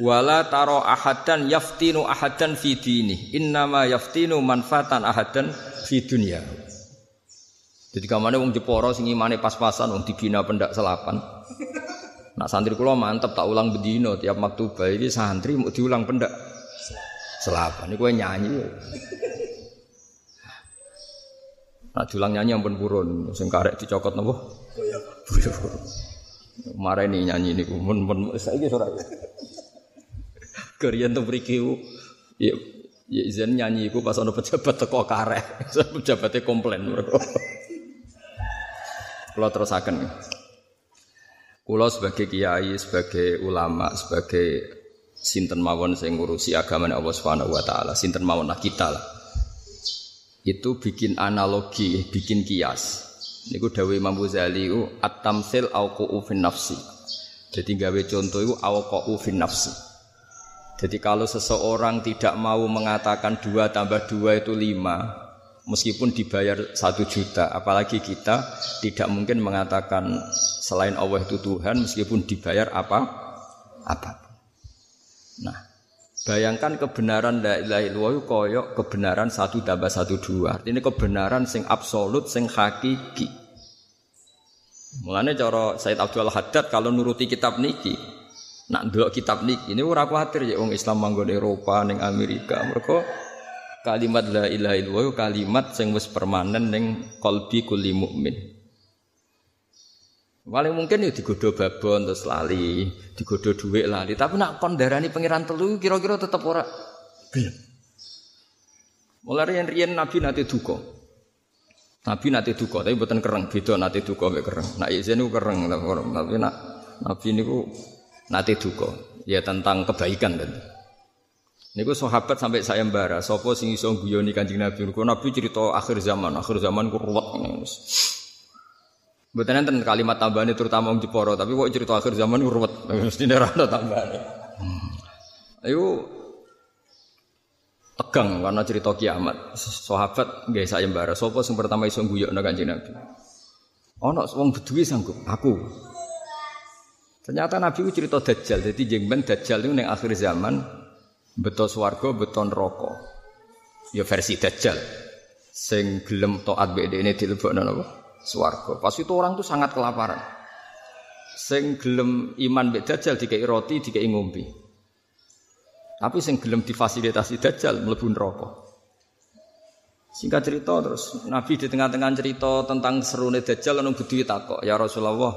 wala 0.02 0.50
taro 0.50 0.82
ahadan 0.82 1.46
yaftinu 1.46 2.02
ahadan 2.10 2.58
fi 2.58 2.74
dini 2.80 3.30
innama 3.38 3.86
yaftinu 3.86 4.42
manfaatan 4.42 5.06
ahadan 5.06 5.54
fi 5.86 6.02
dunia. 6.02 6.42
Jadi 7.94 8.10
kamane 8.10 8.42
wong 8.42 8.50
Jepara 8.50 8.90
sing 8.90 9.06
imane 9.06 9.38
pas-pasan 9.38 9.94
wong 9.94 10.02
dibina 10.02 10.42
pendak 10.42 10.74
selapan. 10.74 11.22
Nak 12.34 12.50
santri 12.50 12.74
kula 12.74 12.98
mantep 12.98 13.38
tak 13.38 13.46
ulang 13.46 13.70
bedino 13.70 14.18
tiap 14.18 14.42
maktubah 14.42 14.90
ini 14.90 15.14
santri 15.14 15.54
mau 15.54 15.70
diulang 15.70 16.02
pendak 16.02 16.34
selapan. 17.46 17.94
Ini 17.94 17.96
gue 18.02 18.12
nyanyi. 18.18 18.54
Nah, 21.94 22.06
julang 22.10 22.34
nyanyi 22.34 22.58
ampun 22.58 22.74
purun, 22.74 23.30
sing 23.38 23.54
karek 23.54 23.78
dicokot 23.78 24.18
nopo? 24.18 24.34
Marah 26.82 27.06
ini 27.06 27.30
nyanyi 27.30 27.54
ini, 27.54 27.64
mun 27.70 28.10
mun 28.10 28.20
saya 28.42 28.58
ini 28.58 28.66
suara. 28.66 28.90
Korean 30.84 31.16
tuh 31.16 31.24
beri 31.24 31.40
ya 32.36 32.52
ya 33.08 33.24
izin 33.24 33.56
nyanyi 33.56 33.88
iku 33.88 34.04
pas 34.04 34.20
ono 34.20 34.36
pejabat 34.36 34.84
teko 34.84 35.08
karek, 35.08 35.72
pejabatnya 35.96 36.44
komplain. 36.44 36.84
Kalau 39.34 39.50
terusakan, 39.50 39.96
Kulo 41.64 41.88
sebagai 41.88 42.28
kiai, 42.28 42.76
sebagai 42.76 43.40
ulama, 43.40 43.96
sebagai 43.96 44.68
sinten 45.16 45.64
mawon 45.64 45.96
sing 45.96 46.20
ngurusi 46.20 46.60
agama 46.60 46.92
Allah 46.92 47.16
Subhanahu 47.16 47.56
wa 47.56 47.64
taala, 47.64 47.96
sinten 47.96 48.28
mawon 48.28 48.52
lah 48.52 48.60
kita 48.60 48.92
lah. 48.92 49.04
Itu 50.44 50.76
bikin 50.76 51.16
analogi, 51.16 52.04
bikin 52.12 52.44
kias. 52.44 53.16
Niku 53.56 53.72
dawuh 53.72 53.96
Imam 53.96 54.20
Ghazali 54.20 54.68
ku 54.68 55.00
at-tamsil 55.00 55.72
auqu 55.72 56.04
fin 56.28 56.44
nafsi. 56.44 56.76
Jadi 57.56 57.80
gawe 57.80 58.02
contoh 58.12 58.40
itu 58.44 58.54
auqu 58.60 59.16
fin 59.24 59.40
nafsi. 59.40 59.72
Jadi 60.74 60.98
kalau 60.98 61.30
seseorang 61.30 62.02
tidak 62.02 62.34
mau 62.36 62.66
mengatakan 62.66 63.40
dua 63.40 63.70
tambah 63.70 64.10
dua 64.10 64.42
itu 64.42 64.52
lima, 64.52 65.24
meskipun 65.64 66.12
dibayar 66.12 66.76
satu 66.76 67.08
juta, 67.08 67.48
apalagi 67.54 68.04
kita 68.04 68.44
tidak 68.84 69.08
mungkin 69.08 69.40
mengatakan 69.40 70.18
selain 70.60 70.98
Allah 71.00 71.24
itu 71.24 71.40
Tuhan, 71.40 71.88
meskipun 71.88 72.28
dibayar 72.28 72.68
apa 72.74 73.00
apa. 73.88 74.12
Nah, 75.44 75.58
bayangkan 76.28 76.76
kebenaran 76.82 77.40
la 77.40 77.64
ilaha 77.64 77.84
illallah 77.88 78.16
koyok 78.28 78.66
kebenaran 78.76 79.32
satu 79.32 79.64
tambah 79.64 79.88
satu 79.88 80.20
dua. 80.20 80.60
Ini 80.68 80.84
kebenaran 80.84 81.48
sing 81.48 81.64
absolut, 81.70 82.28
sing 82.28 82.50
hakiki. 82.52 83.30
Mulane 85.02 85.34
cara 85.34 85.82
Said 85.82 85.98
Abdul 85.98 86.30
Haddad 86.30 86.70
kalau 86.70 86.94
nuruti 86.94 87.26
kitab 87.26 87.58
niki, 87.58 87.98
nak 88.72 88.88
ndelok 88.88 89.12
kitab 89.12 89.44
niki 89.44 89.76
ini 89.76 89.84
ora 89.84 90.08
kuwatir 90.08 90.48
ya 90.48 90.56
wong 90.56 90.72
Islam 90.72 91.04
manggon 91.04 91.28
Eropa 91.28 91.84
ning 91.84 92.00
Amerika. 92.00 92.64
Mergo 92.64 93.04
kalimat 93.84 94.24
la 94.32 94.48
ilaha 94.48 94.76
illallah 94.80 95.12
kalimat 95.12 95.76
sing 95.76 95.92
wis 95.92 96.08
permanen 96.08 96.72
ning 96.72 96.84
qalbi 97.20 97.68
kulli 97.68 97.92
mukmin. 97.92 98.36
Paling 100.44 100.76
mungkin 100.76 101.08
ya 101.08 101.12
digodo 101.16 101.56
babon 101.56 102.04
terus 102.04 102.28
lali, 102.28 102.92
digodo 103.16 103.56
dhuwit 103.56 103.88
lali, 103.88 104.12
tapi 104.12 104.36
nak 104.36 104.60
kon 104.60 104.76
darani 104.76 105.08
pangeran 105.08 105.48
telu 105.48 105.80
kira-kira 105.80 106.20
tetep 106.20 106.44
ora 106.44 106.68
gelem. 107.32 107.56
Mulai 109.24 109.56
riyen-riyen 109.56 109.96
Nabi 109.96 110.20
nate 110.20 110.44
duka. 110.44 110.76
Nabi 112.04 112.28
nate 112.28 112.60
duka, 112.60 112.84
tapi 112.84 113.00
buatan 113.00 113.24
kereng, 113.24 113.48
beda 113.48 113.80
nate 113.80 114.04
duka 114.04 114.28
mek 114.28 114.44
kereng. 114.44 114.68
Nak 114.84 114.92
izin 114.92 115.24
kereng, 115.32 115.72
tapi 115.72 116.36
nak 116.36 116.54
Nabi 117.08 117.28
niku 117.32 117.64
nate 118.32 118.56
duka. 118.56 118.92
Ya 119.24 119.40
tentang 119.40 119.88
kebaikan 119.88 120.36
kan. 120.36 120.52
Niku 121.74 121.98
sahabat 121.98 122.38
sampai 122.38 122.62
saya 122.62 122.86
mbara, 122.86 123.18
sapa 123.26 123.58
sing 123.58 123.74
iso 123.74 123.98
guyoni 123.98 124.30
Kanjeng 124.30 124.62
Nabi. 124.62 124.86
Niku 124.86 125.02
Nabi 125.02 125.34
cerita 125.34 125.74
akhir 125.74 126.06
zaman, 126.06 126.38
akhir 126.38 126.62
zaman 126.62 126.94
ku 126.94 127.02
ruwet. 127.02 127.26
Mboten 129.34 129.66
enten 129.66 129.82
kalimat 129.82 130.22
tambahane 130.22 130.54
terutama 130.54 130.94
wong 130.94 131.02
Jepara, 131.02 131.34
tapi 131.34 131.58
kok 131.58 131.74
cerita 131.74 131.98
akhir 131.98 132.14
zaman 132.14 132.46
ku 132.46 132.54
ruwet. 132.54 132.74
Mesti 133.10 133.26
ora 133.26 133.50
ana 133.50 133.66
tambahane. 133.66 134.20
Ayo 135.66 136.06
tegang 137.98 138.46
karena 138.46 138.62
cerita 138.62 138.94
kiamat. 138.94 139.58
Sahabat 139.58 140.54
nggih 140.54 140.70
saya 140.70 140.86
mbara, 140.86 141.18
sapa 141.18 141.42
sing 141.42 141.58
pertama 141.58 141.90
iso 141.90 142.06
guyokno 142.06 142.38
Kanjeng 142.46 142.70
Nabi. 142.70 142.94
Ana 143.98 144.30
wong 144.30 144.54
Bedui 144.54 144.86
sanggup, 144.86 145.18
aku. 145.26 145.58
Ternyata 147.24 147.56
Nabi 147.56 147.88
itu 147.88 148.04
cerita 148.04 148.20
Dajjal. 148.20 148.60
Jadi 148.60 148.82
jengben 148.84 149.24
Dajjal 149.24 149.64
itu 149.64 149.72
yang 149.72 149.88
akhir 149.88 150.12
zaman 150.12 150.60
beto 151.40 151.72
swarga, 151.72 152.12
beto 152.12 152.44
neraka. 152.44 152.92
Ya 153.96 154.04
versi 154.04 154.36
Dajjal. 154.36 154.76
Sing 155.54 156.04
gelem 156.04 156.44
taat 156.44 156.76
BD 156.76 157.00
ini 157.00 157.16
dilebokno 157.16 157.64
napa? 157.64 157.86
Swarga. 158.20 158.84
Pas 158.84 158.92
itu 159.00 159.12
orang 159.16 159.40
tuh 159.40 159.48
sangat 159.48 159.72
kelaparan. 159.72 160.20
Sing 161.40 161.80
gelem 161.80 162.36
iman 162.36 162.76
mbek 162.76 162.84
Dajjal 162.92 163.16
dikai 163.16 163.48
roti, 163.48 163.80
dikai 163.80 164.04
ngombe. 164.12 164.44
Tapi 166.04 166.20
sing 166.20 166.44
gelem 166.44 166.68
difasilitasi 166.68 167.40
Dajjal 167.40 167.88
mlebu 167.88 168.08
neraka. 168.12 168.50
Singkat 170.14 170.42
cerita 170.44 170.78
terus 170.84 171.26
Nabi 171.26 171.56
di 171.56 171.66
tengah-tengah 171.72 172.12
cerita 172.20 172.68
tentang 172.68 173.00
serune 173.00 173.40
Dajjal 173.40 173.80
lalu 173.80 173.96
Bedui 173.98 174.28
takok, 174.28 174.62
"Ya 174.62 174.78
Rasulullah, 174.78 175.34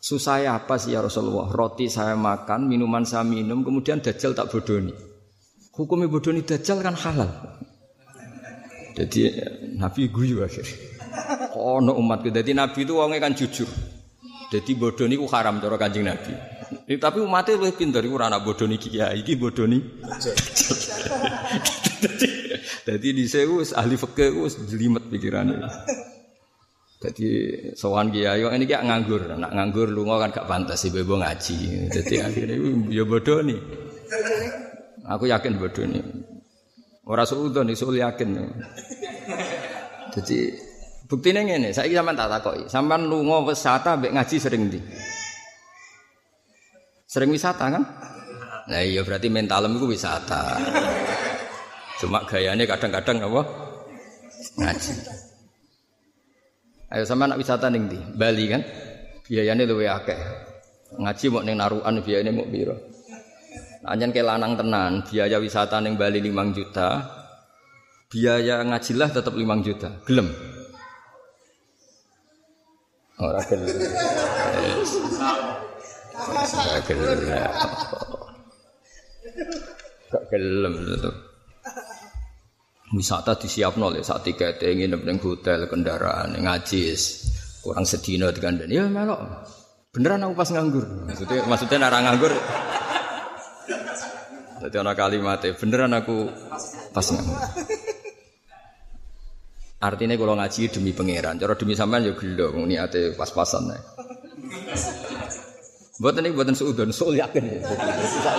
susah 0.00 0.48
apa 0.48 0.80
sih 0.80 0.96
ya 0.96 1.04
Rasulullah? 1.04 1.52
Roti 1.52 1.86
saya 1.92 2.16
makan, 2.16 2.66
minuman 2.66 3.04
saya 3.04 3.22
minum, 3.22 3.60
kemudian 3.60 4.00
Dajjal 4.00 4.32
tak 4.32 4.48
bodoni. 4.48 4.96
Hukumnya 5.76 6.08
bodoni 6.08 6.40
Dajjal 6.40 6.80
kan 6.80 6.96
halal." 6.96 7.30
Jadi 8.96 9.32
Nabi 9.78 10.10
guyu 10.10 10.42
akhirnya. 10.42 10.90
Oh, 11.56 11.78
no 11.80 11.94
umatku. 11.96 12.28
Jadi 12.28 12.52
Nabi 12.52 12.84
itu 12.84 12.96
wongnya 12.98 13.22
kan 13.22 13.32
jujur. 13.32 13.68
Jadi 14.50 14.74
bodoni 14.74 15.14
ku 15.14 15.30
haram 15.30 15.62
cara 15.62 15.78
kanjeng 15.78 16.04
Nabi. 16.10 16.34
Eh, 16.90 16.98
tapi 16.98 17.22
umatnya 17.22 17.58
lebih 17.58 17.78
pintar. 17.78 18.02
Iku 18.02 18.18
anak 18.18 18.42
bodoni 18.42 18.76
kiai, 18.78 19.22
iki 19.22 19.38
bodoni. 19.38 19.78
Jadi 22.86 23.08
di 23.14 23.24
sewu 23.30 23.62
ahli 23.62 23.94
ku 23.94 24.44
jelimet 24.66 25.06
pikirannya. 25.06 25.70
Jadi 27.00 27.28
sowan 27.72 28.12
kiai 28.12 28.44
ini 28.44 28.68
kayak 28.68 28.84
nganggur, 28.84 29.24
nak 29.32 29.56
nganggur 29.56 29.88
lu 29.88 30.04
kan 30.04 30.28
gak 30.28 30.44
pantas 30.44 30.84
sih 30.84 30.92
bebo 30.92 31.16
ngaji. 31.16 31.88
Jadi 31.88 32.14
akhirnya 32.20 32.60
ya 32.92 33.08
bodoh 33.08 33.40
nih. 33.40 33.56
Aku 35.08 35.24
yakin 35.24 35.56
bodoh 35.56 35.80
nih. 35.88 36.04
Orang 37.08 37.24
suudon 37.24 37.72
isul 37.72 37.96
yakin. 37.96 38.36
Jadi 40.12 40.52
buktinya 41.08 41.40
ngene, 41.40 41.72
saya 41.72 41.88
sampean 41.88 42.20
tak 42.20 42.28
takoki. 42.36 42.68
Sampean 42.68 43.08
lunga 43.08 43.48
wisata 43.48 43.96
mbek 43.96 44.12
ngaji 44.20 44.36
sering 44.36 44.62
ndi? 44.68 44.80
Sering 47.08 47.32
wisata 47.32 47.64
kan? 47.80 47.82
Nah 48.68 48.80
iya 48.84 49.00
berarti 49.00 49.32
mentalem 49.32 49.72
itu 49.80 49.88
wisata. 49.88 50.60
Cuma 51.96 52.28
gayanya 52.28 52.68
kadang-kadang 52.68 53.24
apa? 53.24 53.40
Ngaji. 54.60 54.92
Ayo 56.90 57.06
sama 57.06 57.30
anak 57.30 57.38
wisata 57.38 57.70
ning 57.70 57.86
ndi? 57.86 57.98
Bali 58.18 58.50
kan? 58.50 58.66
Biayanya 59.30 59.62
luwih 59.62 59.86
akeh. 59.94 60.18
Ngaji 60.98 61.24
mau 61.30 61.46
ning 61.46 61.54
narukan 61.54 62.02
biayanya 62.02 62.34
mau 62.34 62.42
piro? 62.50 62.74
Anjen 63.86 64.10
ke 64.10 64.26
lanang 64.26 64.58
tenan, 64.58 65.06
biaya 65.06 65.38
wisata 65.38 65.78
ning 65.78 65.94
Bali 65.94 66.18
5 66.18 66.50
juta. 66.50 67.06
Biaya 68.10 68.66
ngajilah 68.66 69.08
tetap 69.14 69.38
5 69.38 69.62
juta. 69.62 70.02
Gelem. 70.02 70.34
Ora 73.22 73.38
gelem. 73.46 73.70
Ora 76.18 76.78
gelem. 76.90 77.20
Gak 80.10 80.22
gelem 80.26 80.74
itu. 80.90 81.10
Wisata 82.90 83.38
disiapno 83.38 83.86
lek 83.94 84.02
sak 84.02 84.26
tiket 84.26 84.58
nginep 84.58 85.06
ning 85.06 85.22
hotel 85.22 85.70
kendaraan 85.70 86.34
ngajis 86.34 87.02
kurang 87.62 87.86
sedina 87.86 88.34
dikandani. 88.34 88.74
Ya 88.74 88.90
melok. 88.90 89.46
Beneran 89.94 90.26
aku 90.26 90.34
pas 90.34 90.50
nganggur. 90.50 90.86
Maksudnya 91.06 91.46
maksudnya 91.46 91.76
nara 91.86 91.98
nganggur 92.02 92.34
jadi 94.60 94.84
anak 94.84 94.96
kalimatnya 95.00 95.56
beneran 95.56 95.96
aku 95.96 96.28
pas 96.92 97.06
nganggur. 97.08 97.38
Artinya 99.80 100.14
kalau 100.20 100.36
ngaji 100.36 100.68
demi 100.68 100.92
pangeran. 100.92 101.40
Cara 101.40 101.56
demi 101.56 101.72
sampean 101.72 102.04
ya 102.04 102.12
gelo 102.12 102.52
niate 102.68 103.16
pas-pasan 103.16 103.72
nih 103.72 103.82
Buat 106.00 106.16
ini 106.16 106.32
buatan 106.32 106.56
seudon, 106.56 106.96
soal 106.96 107.12
yakin. 107.12 107.44
Ya. 107.44 107.60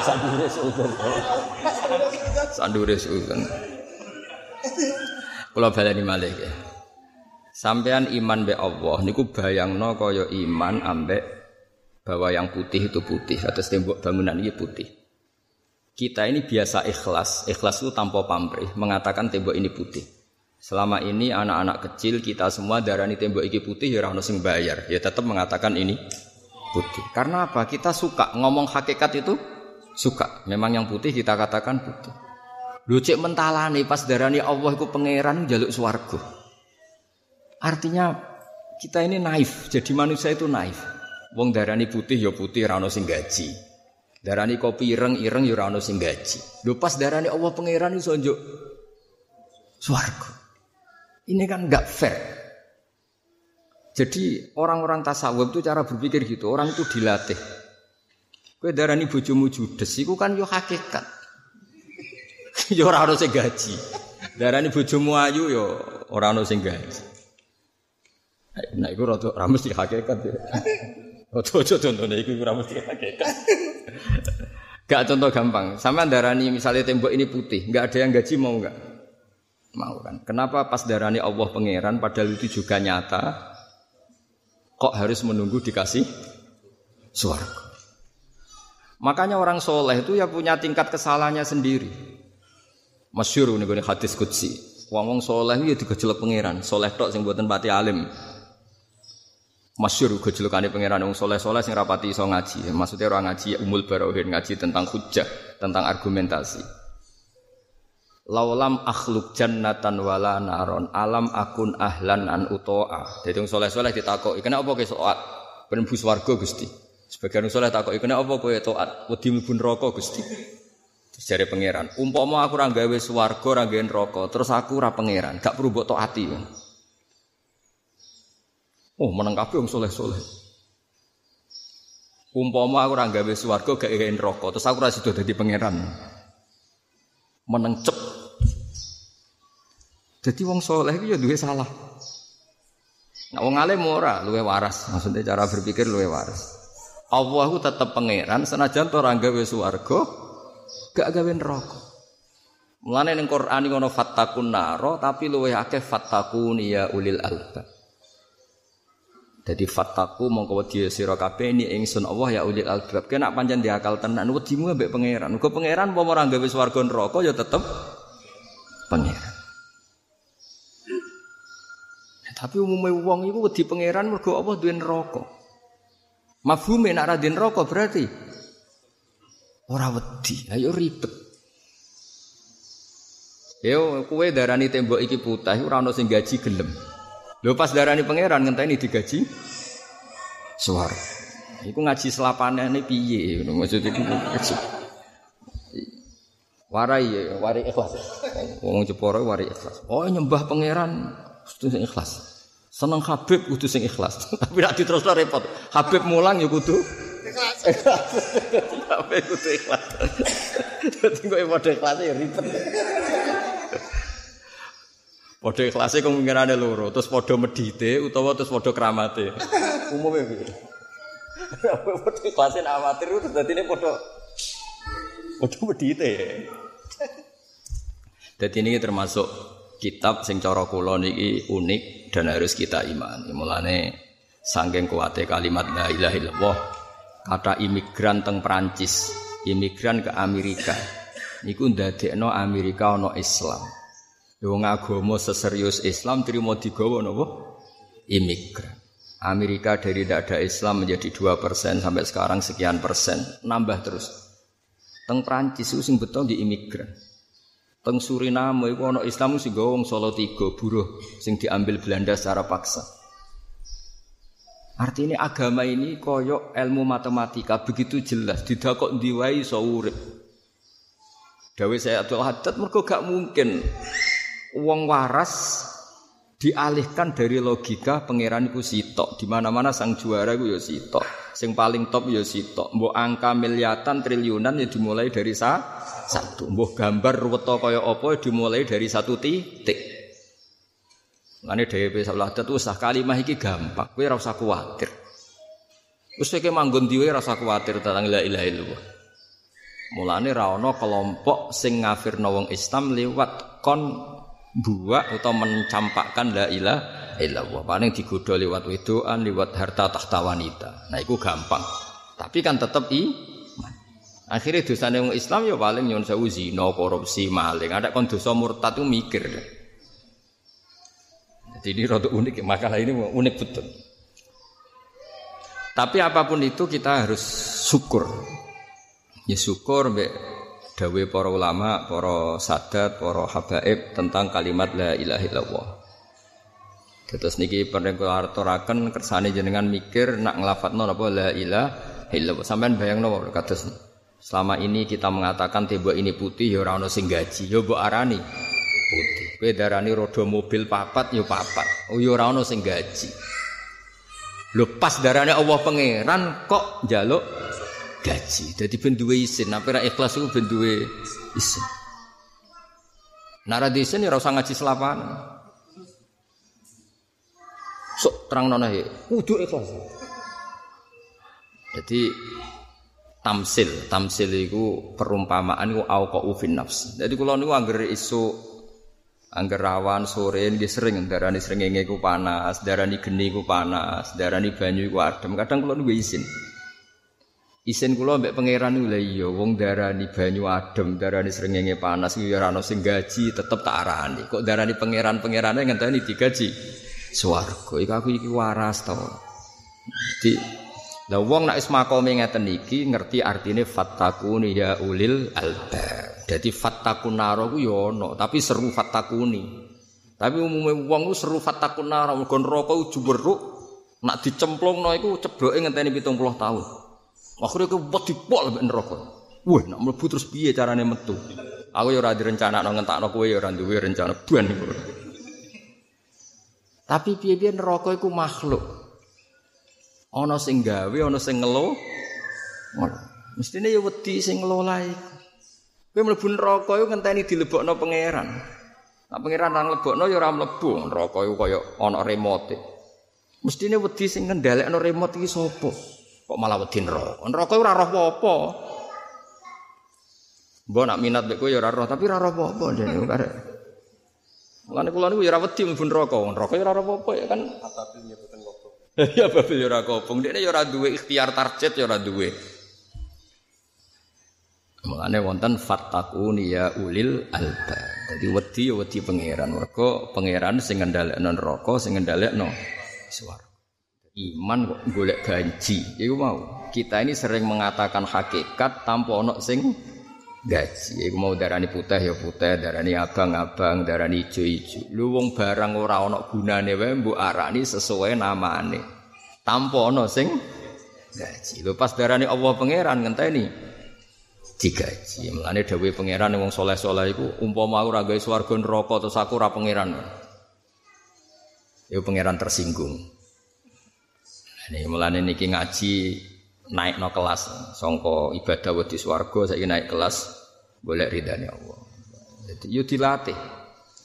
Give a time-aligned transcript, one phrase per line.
[0.01, 0.89] Sandure seudon.
[2.57, 3.41] Sandure seudon.
[5.51, 6.51] Kula baleni malih ya.
[7.51, 11.21] Sampean iman be Allah niku bayangno kaya iman ambek
[12.01, 14.87] bahwa yang putih itu putih atas tembok bangunan ini putih.
[15.91, 20.01] Kita ini biasa ikhlas, ikhlas itu tanpa pamrih mengatakan tembok ini putih.
[20.57, 25.21] Selama ini anak-anak kecil kita semua darani tembok ini putih ya ora bayar, ya tetap
[25.21, 25.99] mengatakan ini
[26.71, 27.03] putih.
[27.11, 27.67] Karena apa?
[27.67, 29.35] Kita suka ngomong hakikat itu
[29.93, 30.47] suka.
[30.47, 32.30] Memang yang putih kita katakan putih.
[32.89, 36.17] Lu cek mentalane pas darani Allah iku pangeran jaluk swarga.
[37.61, 38.17] Artinya
[38.81, 39.69] kita ini naif.
[39.69, 40.81] Jadi manusia itu naif.
[41.37, 43.53] Wong darani putih ya putih ora sing gaji.
[44.21, 46.65] Darani kopi ireng ireng ya ora sing gaji.
[46.65, 48.37] Lu pas darani Allah pangeran iso njuk
[49.77, 50.33] swarga.
[51.29, 52.17] Ini kan enggak fair.
[53.91, 56.49] Jadi orang-orang tasawuf itu cara berpikir gitu.
[56.49, 57.37] Orang itu dilatih.
[58.61, 61.20] Kue darani bojomu judes, iku kan yo hakikat.
[62.77, 63.73] yo ora ono sing gaji.
[64.37, 65.65] Darani bojomu ayu yo
[66.11, 67.11] ora ono sing gaji.
[68.77, 70.35] Nah iku rada ora mesti hakikat ya.
[71.39, 73.33] Ojo-ojo contohnya iku ora mesti hakikat.
[74.91, 75.79] Gak contoh gampang.
[75.79, 78.75] Sama darani misalnya tembok ini putih, nggak ada yang gaji mau nggak?
[79.79, 80.19] Mau kan?
[80.27, 83.55] Kenapa pas darani Allah pangeran padahal itu juga nyata
[84.75, 86.03] kok harus menunggu dikasih
[87.15, 87.71] suarga.
[88.99, 91.87] Makanya orang soleh itu ya punya tingkat kesalahannya sendiri.
[93.11, 94.55] Masyur nih gue hadis kutsi.
[94.91, 96.63] Wong wong soleh itu ya digejelek pangeran.
[96.63, 98.07] Soleh tok sing buatan pati alim.
[99.81, 102.69] masyhur gojolokane pangeran wong soleh-soleh sing rapati iso ngaji.
[102.69, 105.25] Maksudnya orang ngaji umul barohin ngaji tentang hujah,
[105.57, 106.61] tentang argumentasi.
[108.29, 113.25] Laulam akhluk jannatan wala naron alam akun ahlan an utoa.
[113.25, 115.17] Jadi wong soleh-soleh ditakoki, "Kenapa kowe soat?"
[115.67, 116.69] Ben bu swarga Gusti.
[117.09, 120.21] Sebagian soleh takoki, "Kenapa kowe taat?" Wedi mlebu neraka Gusti.
[121.21, 125.53] Jare pangeran, "Umpama aku ora gawe swarga, ora gawe neraka, terus aku ora pangeran, gak
[125.53, 126.25] perlu mbok taati."
[128.97, 130.17] Oh, meneng kabeh wong soleh-soleh.
[132.33, 135.75] Umpama aku ora gawe swarga gak gawe neraka, terus aku ora sida dadi pangeran.
[137.45, 137.97] Meneng cep.
[140.25, 141.69] Jadi wong soleh itu ya duwe salah.
[143.31, 146.57] Nah, wong alim ora luwe waras, maksudnya cara berpikir luwe waras.
[147.13, 150.30] Allah tetap pangeran senajan to ora gawe swarga
[150.95, 151.79] gak gawe neraka.
[152.81, 157.65] Mulane ning Quran ngono fattakun naro tapi luwe akeh fattakun ya ulil albab.
[159.41, 163.09] Jadi fataku mongko wedi sira kabeh ini ingsun Allah ya ulil albab.
[163.09, 165.33] Kena pancen diakal tenan wedimu ambek pangeran.
[165.33, 167.61] Muga pangeran apa ora gawe swarga neraka ya tetep
[168.89, 169.35] pangeran.
[172.41, 175.21] Tapi umumnya wong iku wedi pangeran mergo apa duwe neraka.
[176.41, 178.30] Mafhume nek ora neraka berarti
[179.71, 180.51] ora wedi.
[180.51, 181.11] Ayo ribet.
[183.63, 186.69] Yo kowe darani tembok iki putih ora ono sing gaji gelem.
[187.45, 189.23] Lho pas darani pangeran ngenteni digaji
[190.59, 190.97] suara.
[191.61, 194.01] Iku ngaji selapanane piye ngono maksud iku.
[196.73, 197.93] Warai warai ikhlas.
[198.65, 199.85] Wong Jepara warai ikhlas.
[199.85, 201.13] Oh nyembah pangeran
[201.45, 202.11] kudu sing ikhlas.
[202.71, 204.25] Seneng Habib kudu sing ikhlas.
[204.41, 205.45] Tapi nek diterusno repot.
[205.75, 206.81] Habib mulang ya kudu
[207.25, 207.59] ikhlas.
[208.89, 209.85] Habib kudu ikhlas.
[211.01, 212.45] Dadi kok padha ikhlas ya ribet.
[215.41, 219.33] Padha ikhlase kemungkinane loro, terus padha medite utawa terus padha kramate.
[219.93, 220.45] Umume piye?
[222.05, 223.91] Padha ikhlase amatir terus dadine padha
[225.41, 226.11] padha medite.
[228.37, 229.29] Dadi ini termasuk
[229.81, 233.33] kitab sing cara kula niki unik dan harus kita imani.
[233.33, 233.77] Mulane
[234.41, 236.80] saking kuwate kalimat la ilaha illallah
[237.25, 239.13] kata imigran teng Prancis,
[239.45, 240.73] imigran ke Amerika.
[241.41, 243.61] Niku ndadekno Amerika ana Islam.
[244.41, 247.25] Wong agama seserius Islam terima digawa napa?
[248.09, 248.77] Imigran.
[249.21, 254.09] Amerika dari tidak ada Islam menjadi dua persen sampai sekarang sekian persen nambah terus.
[255.05, 256.89] Teng Prancis itu sing betul di imigran.
[257.81, 263.00] Teng Suriname itu ono Islam sing gawa Solo tiga buruh sing diambil Belanda secara paksa.
[264.81, 267.61] Artinya agama ini koyok ilmu matematika.
[267.61, 268.41] Begitu jelas.
[268.41, 269.93] Tidak kok diwai so urip.
[271.53, 273.61] Dawe saya Abdul Haddad mergo gak mungkin.
[274.57, 275.61] Wong waras
[276.41, 279.21] dialihkan dari logika pangeran iku sitok.
[279.21, 281.05] Di mana-mana sang juara iku ya sitok.
[281.37, 282.73] Sing paling top ya sitok.
[282.73, 285.61] Mbok angka miliatan triliunan ya dimulai dari sa
[286.09, 286.49] satu.
[286.49, 289.77] Mbok gambar ruweto kaya apa dimulai dari satu titik
[291.41, 294.89] Lane dhewe salah tuh usah kalimah iki gampang kowe ora usah kuwatir
[296.21, 298.81] Wis kowe manggon diwe ora usah kuwatir tentang la ilaha illallah
[299.91, 303.91] Mulane ra ana kelompok sing ngafirno wong Islam lewat kon
[304.55, 307.67] buak atau mencampakkan la ilaha illallah.
[307.67, 310.87] Paling digoda lewat wedoan, lewat harta tahta wanita.
[310.95, 311.59] Nah, itu gampang.
[312.15, 313.31] Tapi kan tetap i
[314.31, 317.67] Akhirnya dosa yang Islam ya paling nyon sewu zina, korupsi, maling.
[317.67, 319.27] Ada kon dosa murtad itu mikir.
[321.61, 323.65] Jadi ini rada unik, makalah ini unik betul.
[325.77, 327.21] Tapi apa pun itu kita harus
[327.69, 328.09] syukur.
[329.29, 330.09] Ya syukur mbek
[330.73, 335.67] dawe para ulama, para sadat, para habaib tentang kalimat la ilaha illallah.
[337.13, 342.41] Terus niki pernah kula aturaken kersane jenengan mikir nak nglafatno napa la ilaha illallah.
[342.41, 343.69] Sampeyan bayangno kados
[344.17, 348.17] selama ini kita mengatakan tembok ini putih ya ora ono sing gaji, ya mbok arani
[348.91, 349.27] putih.
[349.39, 351.95] Kowe darani roda mobil papat ya papat.
[351.95, 353.07] Oh ya ora ono sing gaji.
[354.59, 357.23] Lho pas darane Allah pangeran kok njaluk
[358.03, 358.59] gaji.
[358.59, 360.83] Jadi ben duwe isin, nek ora ikhlas iku ben duwe
[361.39, 361.63] isin.
[363.47, 364.97] Nek ora isin ya ora usah ngaji selapan.
[368.01, 369.71] Sok terang nona ya, kudu ikhlas.
[371.71, 372.11] Jadi
[373.23, 376.99] tamsil, tamsil itu perumpamaan itu au fin nafs.
[376.99, 378.50] Jadi kalau niku angger isu
[379.31, 384.91] Angger rawan sore nggih sering darani srengenge ku panas, darani geni ku panas, darani banyu
[384.91, 385.39] ku adem.
[385.39, 386.19] Kadang kula niku isin.
[387.63, 392.51] Isin kula mbek pangeran lho iya wong darani banyu adem, darani srengenge panas kuwi ora
[392.59, 394.27] sing gaji, tetep tak arani.
[394.27, 396.51] Kok darani pangeran-pangerane ngenteni digaji?
[397.15, 397.79] Swarga.
[397.79, 398.99] Iku aku iki waras to.
[400.19, 400.35] Di
[401.07, 406.10] lah wong nek wis makome ngeten iki ngerti artine fattakuni ya ulil albab.
[406.31, 409.67] Dadi fattakun naro ku ana, tapi seru fattakuni.
[410.15, 413.39] Tapi umume wong ku seru fattakun naro mergo neraka ku juweruk
[414.07, 416.63] nak dicemplungno iku cebloke ngenteni 70 tahun.
[417.43, 418.97] Akhire ku wedi pol mbek neraka.
[419.43, 421.19] Wah, nak mlebu terus piye carane metu?
[421.75, 424.65] Aku ya ora direncanakno ngentakno kowe ya ora duwe rencana ban iku.
[426.87, 428.63] Tapi piye-piye neraka iku makhluk.
[430.15, 431.75] Ana sing gawe, ana sing ngelo.
[433.35, 435.10] Mestine ya wedi sing ngelola iku.
[435.91, 438.27] Kowe mlebu neraka iku ngenteni dilebokno pangeran.
[439.11, 442.55] Nah pangeran nang lebokno ya ora mlebu, neraka iku kaya ana remote.
[443.43, 445.67] Mestine wedi sing ngendhalekno remote iki sapa?
[446.27, 447.27] Kok malah wedi neraka?
[447.27, 448.35] Neraka ora roh apa-apa.
[450.71, 453.31] Mbok nak minat mek kowe ya ora roh, tapi ora roh apa-apa dene karek.
[454.71, 456.15] Mulane kula niku ya ora wedi mlebu neraka.
[456.15, 457.39] Neraka ya ora roh apa-apa ya kan.
[457.43, 458.15] Atabil
[458.91, 460.19] Ya babil ya ora kopong.
[460.19, 462.27] Dekne ya ora duwe ikhtiar target ya ora duwe.
[464.81, 467.77] Mulane wonten fattakuni ya ulil alba.
[468.09, 469.53] Jadi wedi ya wedi pangeran.
[469.53, 472.49] Mergo pangeran sing ngendhalekno neraka, sing ngendhalekno
[473.13, 473.45] swarga.
[474.11, 476.01] Iman kok golek gaji.
[476.01, 476.65] Iku mau.
[476.73, 479.61] Kita ini sering mengatakan hakikat tanpa ono sing
[480.49, 481.07] gaji.
[481.07, 484.89] Iku mau darani putih ya putih, darani abang-abang, darani ijo-ijo.
[484.97, 488.81] Lu wong barang ora ana gunane wae mbok arani sesuai namane.
[489.45, 490.25] Tanpa ana sing
[491.13, 491.61] gaji.
[491.61, 493.70] Lho pas darani Allah pangeran ngenteni
[494.61, 495.33] digaji.
[495.33, 499.49] Mulane dawuhe pangeran wong saleh-saleh iku umpama aku ora gawe swarga neraka terus aku ora
[499.49, 499.97] pangeran.
[501.89, 503.01] Ya pangeran tersinggung.
[504.69, 505.93] Ini mulane niki ngaji
[506.71, 510.15] naik no kelas songko ibadah wedi swarga saya naik kelas
[510.79, 511.79] boleh ridhani Allah.
[512.47, 513.35] Jadi yo dilatih.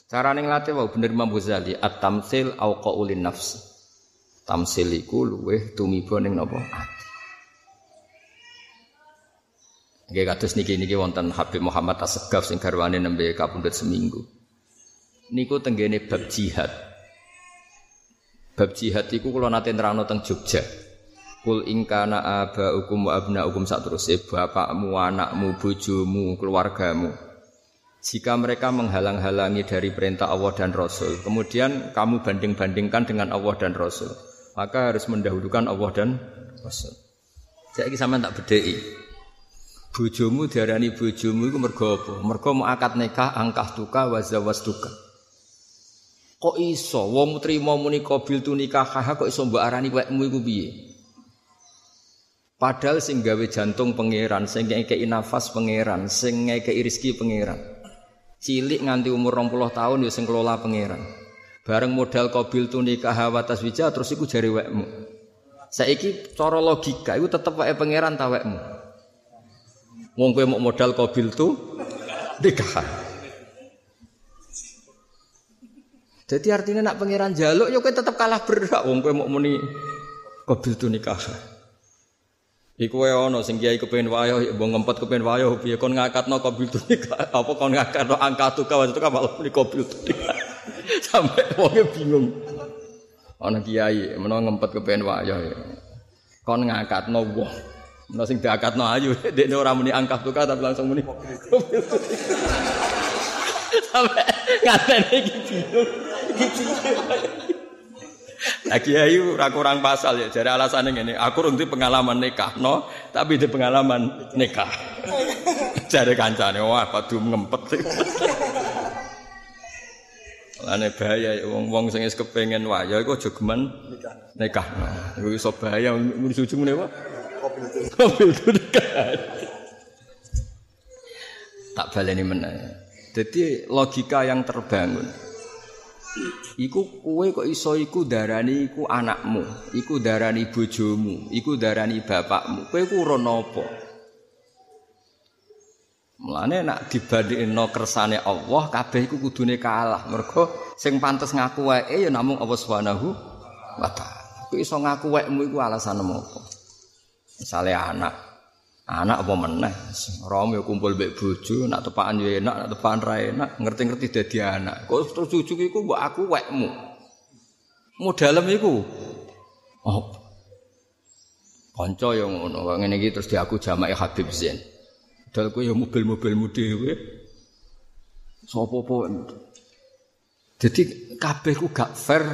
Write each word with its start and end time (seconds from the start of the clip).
Cara 0.07 0.31
ning 0.31 0.47
latih 0.47 0.71
wau 0.71 0.87
bener 0.87 1.11
Imam 1.11 1.27
Ghazali 1.31 1.75
at-tamtsil 1.75 2.55
au 2.57 2.79
qaulin 2.79 3.21
nafs. 3.21 3.75
Tamsil 4.47 4.95
iku 4.95 5.27
luweh 5.27 5.75
tumiba 5.75 6.23
ning 6.23 6.31
napa 6.31 6.55
ati. 6.63 6.97
Nggih 10.07 10.23
kados 10.23 10.55
niki 10.55 10.79
niki 10.79 10.95
wonten 10.95 11.35
Habib 11.35 11.59
Muhammad 11.59 11.99
Asegaf 11.99 12.47
sing 12.47 12.63
garwane 12.63 12.95
nembe 12.95 13.27
kapundhut 13.35 13.75
seminggu. 13.75 14.23
Niku 15.35 15.59
tenggene 15.59 15.99
bab 15.99 16.31
jihad. 16.31 16.71
Bab 18.55 18.71
jihad 18.71 19.11
iku 19.11 19.35
kula 19.35 19.51
nate 19.51 19.75
nerangno 19.75 20.07
teng 20.07 20.23
Jogja. 20.23 20.63
Kul 21.43 21.67
ingkana 21.67 22.23
aba 22.23 22.71
hukum 22.79 23.11
wa 23.11 23.19
abna 23.19 23.43
hukum 23.51 23.67
saterusé 23.67 24.23
bapakmu, 24.23 24.95
anakmu, 24.95 25.59
bojomu, 25.59 26.39
keluargamu. 26.39 27.11
Jika 27.99 28.39
mereka 28.39 28.71
menghalang-halangi 28.71 29.67
dari 29.67 29.91
perintah 29.91 30.31
Allah 30.31 30.55
dan 30.55 30.71
Rasul, 30.71 31.19
kemudian 31.27 31.91
kamu 31.91 32.23
banding-bandingkan 32.23 33.03
dengan 33.03 33.35
Allah 33.35 33.59
dan 33.59 33.75
Rasul, 33.75 34.15
maka 34.55 34.95
harus 34.95 35.11
mendahulukan 35.11 35.67
Allah 35.67 35.89
dan 35.91 36.09
Rasul. 36.63 36.95
Saya 37.75 37.91
sampean 37.99 38.23
tak 38.23 38.39
bedheki. 38.39 39.06
Bojomu 39.97 40.45
diarani 40.45 40.93
bojomu 40.93 41.49
iku 41.49 41.57
mergo 41.57 41.97
apa? 41.97 42.21
Mergo 42.21 42.53
mau 42.53 42.69
akad 42.69 43.01
nikah 43.01 43.33
angkah 43.33 43.73
tuka 43.73 44.05
wa 44.05 44.21
zawastuka. 44.21 44.93
Kok 46.37 46.61
iso 46.61 47.01
wong 47.09 47.41
trimo 47.41 47.73
muni 47.81 48.05
qabil 48.05 48.45
tu 48.45 48.53
nikah 48.53 48.85
kok 48.85 49.25
iso 49.25 49.49
mbok 49.49 49.57
arani 49.57 49.89
wekmu 49.89 50.21
iku 50.29 50.37
piye? 50.37 50.69
Padahal 52.61 53.01
sing 53.01 53.25
gawe 53.25 53.41
jantung 53.49 53.97
pangeran, 53.97 54.45
sing 54.45 54.69
ngekeki 54.69 55.09
nafas 55.09 55.49
pangeran, 55.49 56.05
sing 56.05 56.45
ngekeki 56.45 56.81
rezeki 56.85 57.09
pangeran. 57.17 57.57
Cilik 58.37 58.85
nganti 58.85 59.09
umur 59.09 59.33
20 59.33 59.73
tahun 59.73 60.05
ya 60.05 60.13
sing 60.13 60.29
kelola 60.29 60.61
pangeran. 60.61 61.01
Bareng 61.65 61.97
modal 61.97 62.29
qabil 62.29 62.69
tu 62.69 62.85
nikah 62.85 63.33
wa 63.33 63.41
taswija 63.41 63.89
terus 63.89 64.13
iku 64.13 64.29
jari 64.29 64.53
wekmu. 64.53 64.85
Saiki 65.73 66.37
cara 66.37 66.61
logika 66.61 67.17
iku 67.17 67.33
tetep 67.33 67.57
wae 67.57 67.73
pangeran 67.73 68.13
ta 68.13 68.29
wekmu. 68.29 68.76
Wong 70.17 70.33
kowe 70.33 70.45
mau 70.49 70.57
modal 70.57 70.97
qabil 70.97 71.29
tu 71.29 71.53
nikah. 72.41 72.81
Jadi 76.27 76.47
artinya 76.49 76.81
nak 76.91 76.97
pangeran 76.97 77.37
jaluk, 77.37 77.69
yo 77.69 77.85
kowe 77.85 77.93
tetep 77.93 78.17
kalah 78.17 78.41
berat. 78.41 78.81
Wong 78.81 79.05
kowe 79.05 79.13
mau 79.13 79.29
muni 79.29 79.61
qabil 80.49 80.73
tu 80.73 80.89
nikah. 80.89 81.21
Iku 82.81 83.05
wae 83.05 83.13
ana 83.13 83.45
sing 83.45 83.61
kiai 83.61 83.77
kepengin 83.77 84.09
wayo, 84.09 84.41
mbok 84.57 84.67
ngempet 84.73 84.95
kepengin 85.05 85.25
wayo 85.25 85.57
piye 85.61 85.77
kon 85.77 85.93
ngakatno 85.93 86.41
qabil 86.41 86.65
tu 86.65 86.81
nikah. 86.89 87.29
Apa 87.29 87.51
kon 87.53 87.77
ngakatno 87.77 88.17
angka 88.17 88.57
tu 88.57 88.65
kawan 88.65 88.89
itu 88.89 89.01
malah 89.01 89.37
muni 89.37 89.53
qabil 89.53 89.85
tu 89.85 89.97
nikah. 90.01 90.33
Sampai 91.05 91.45
wonge 91.61 91.85
bingung. 91.93 92.33
Ana 93.37 93.61
kiai 93.61 94.17
menawa 94.17 94.49
ngempet 94.49 94.81
kepengin 94.81 95.05
wayo. 95.05 95.37
Kon 96.41 96.65
ngakatno 96.65 97.21
wong. 97.37 97.76
Menawa 98.07 98.23
sing 98.23 98.39
diakatno 98.39 98.87
ayu, 98.87 99.11
dekne 99.35 99.55
ora 99.59 99.75
muni 99.75 99.91
angka 99.91 100.23
tu 100.23 100.31
tapi 100.31 100.63
langsung 100.63 100.87
muni 100.87 101.03
tu 101.03 101.11
Sampai 103.91 104.23
ngatene 104.63 105.11
iki 105.11 105.33
bingung. 105.43 105.89
Iki 106.39 106.65
Nah 108.67 108.79
kiai 108.79 109.17
ora 109.19 109.51
kurang 109.51 109.83
pasal 109.83 110.23
ya. 110.23 110.27
Jadi 110.31 110.47
alasannya 110.47 110.91
ini, 111.03 111.13
aku 111.17 111.43
rung 111.43 111.57
pengalaman 111.57 112.21
nikah, 112.21 112.55
no, 112.61 112.87
tapi 113.11 113.35
di 113.35 113.47
pengalaman 113.49 114.31
nikah. 114.39 114.69
Jadi 115.91 116.13
kancane 116.15 116.59
wah 116.63 116.87
padu 116.87 117.19
ngempet. 117.19 117.61
Lane 120.67 120.87
bahaya 120.95 121.31
wong-wong 121.47 121.87
sing 121.91 122.03
wis 122.03 122.17
kepengin 122.17 122.67
waya 122.67 122.99
iku 122.99 123.15
aja 123.15 123.31
geman 123.31 123.71
nikah. 124.35 124.67
Iku 125.15 125.31
iso 125.31 125.51
bahaya 125.55 125.95
mun 125.95 126.31
suju 126.31 126.59
ngene 126.59 126.73
wae. 126.75 127.16
Itu 128.17 128.49
nikah. 128.53 129.17
Tak 131.77 131.87
baleni 131.93 132.25
meneh. 132.25 132.55
Jadi 133.13 133.65
logika 133.69 134.25
yang 134.25 134.41
terbangun. 134.45 135.05
Iku 136.57 137.05
kue 137.05 137.29
kok 137.29 137.45
iso 137.45 137.77
iku 137.77 138.01
darani 138.01 138.65
iku 138.65 138.89
anakmu, 138.89 139.73
iku 139.77 140.01
darani 140.01 140.49
bojomu, 140.49 141.29
iku 141.29 141.53
darani 141.53 142.01
bapakmu. 142.01 142.73
Kowe 142.73 142.81
ku 142.89 142.95
ora 143.05 143.17
napa? 143.21 143.65
Mulane 146.17 146.65
nak 146.65 146.89
dibandingno 146.89 147.69
kersane 147.69 148.17
Allah 148.17 148.73
kabeh 148.73 149.05
iku 149.05 149.21
kudune 149.21 149.61
kalah. 149.61 150.09
Mergo 150.09 150.73
sing 150.81 150.97
pantes 150.97 151.29
ngaku 151.29 151.61
wae 151.69 152.05
ya 152.05 152.09
namung 152.09 152.41
Allah 152.41 152.57
Subhanahu 152.57 153.13
wa 153.77 153.89
taala. 153.93 154.49
Iso 154.57 154.81
ngaku 154.81 155.13
waekmu 155.13 155.53
iku 155.53 155.61
alasan 155.61 156.01
apa? 156.01 156.56
Misale 157.37 157.73
anak, 157.73 158.13
anak 158.89 159.21
apa 159.21 159.33
meneh? 159.37 159.73
Rom 160.25 160.57
ya 160.57 160.61
kumpul 160.65 160.97
mbek 160.97 161.13
bojo 161.13 161.69
nak 161.69 161.85
tepakan 161.85 162.17
yo 162.17 162.29
enak 162.33 162.55
nak 162.65 162.69
tepakan 162.73 162.99
ra 163.05 163.15
enak. 163.21 163.49
Ngerti-ngerti 163.61 164.07
dadi 164.09 164.37
anak. 164.41 164.89
Kok 164.89 165.13
terus 165.13 165.29
cucu 165.29 165.53
iku 165.61 165.85
mbok 165.85 166.01
aku 166.01 166.21
wekmu? 166.25 166.69
Modalem 168.01 168.45
iku? 168.49 168.81
Oh. 169.85 170.03
Kanca 171.77 172.09
yo 172.17 172.25
ngono. 172.25 172.73
Ngene 172.73 172.97
iki 172.97 173.13
terus 173.13 173.29
diaku 173.29 173.61
jamaah 173.61 173.93
Habib 173.93 174.33
Zain. 174.33 174.57
Dal 175.29 175.53
kowe 175.53 175.61
yo 175.61 175.77
mobil-mobilmu 175.77 176.49
dhewe. 176.49 176.91
Sapa 178.47 178.79
apa 178.79 178.95
jadi 180.57 180.81
kabeh 181.21 181.53
ku 181.53 181.69
gak 181.69 181.93
fair 181.93 182.25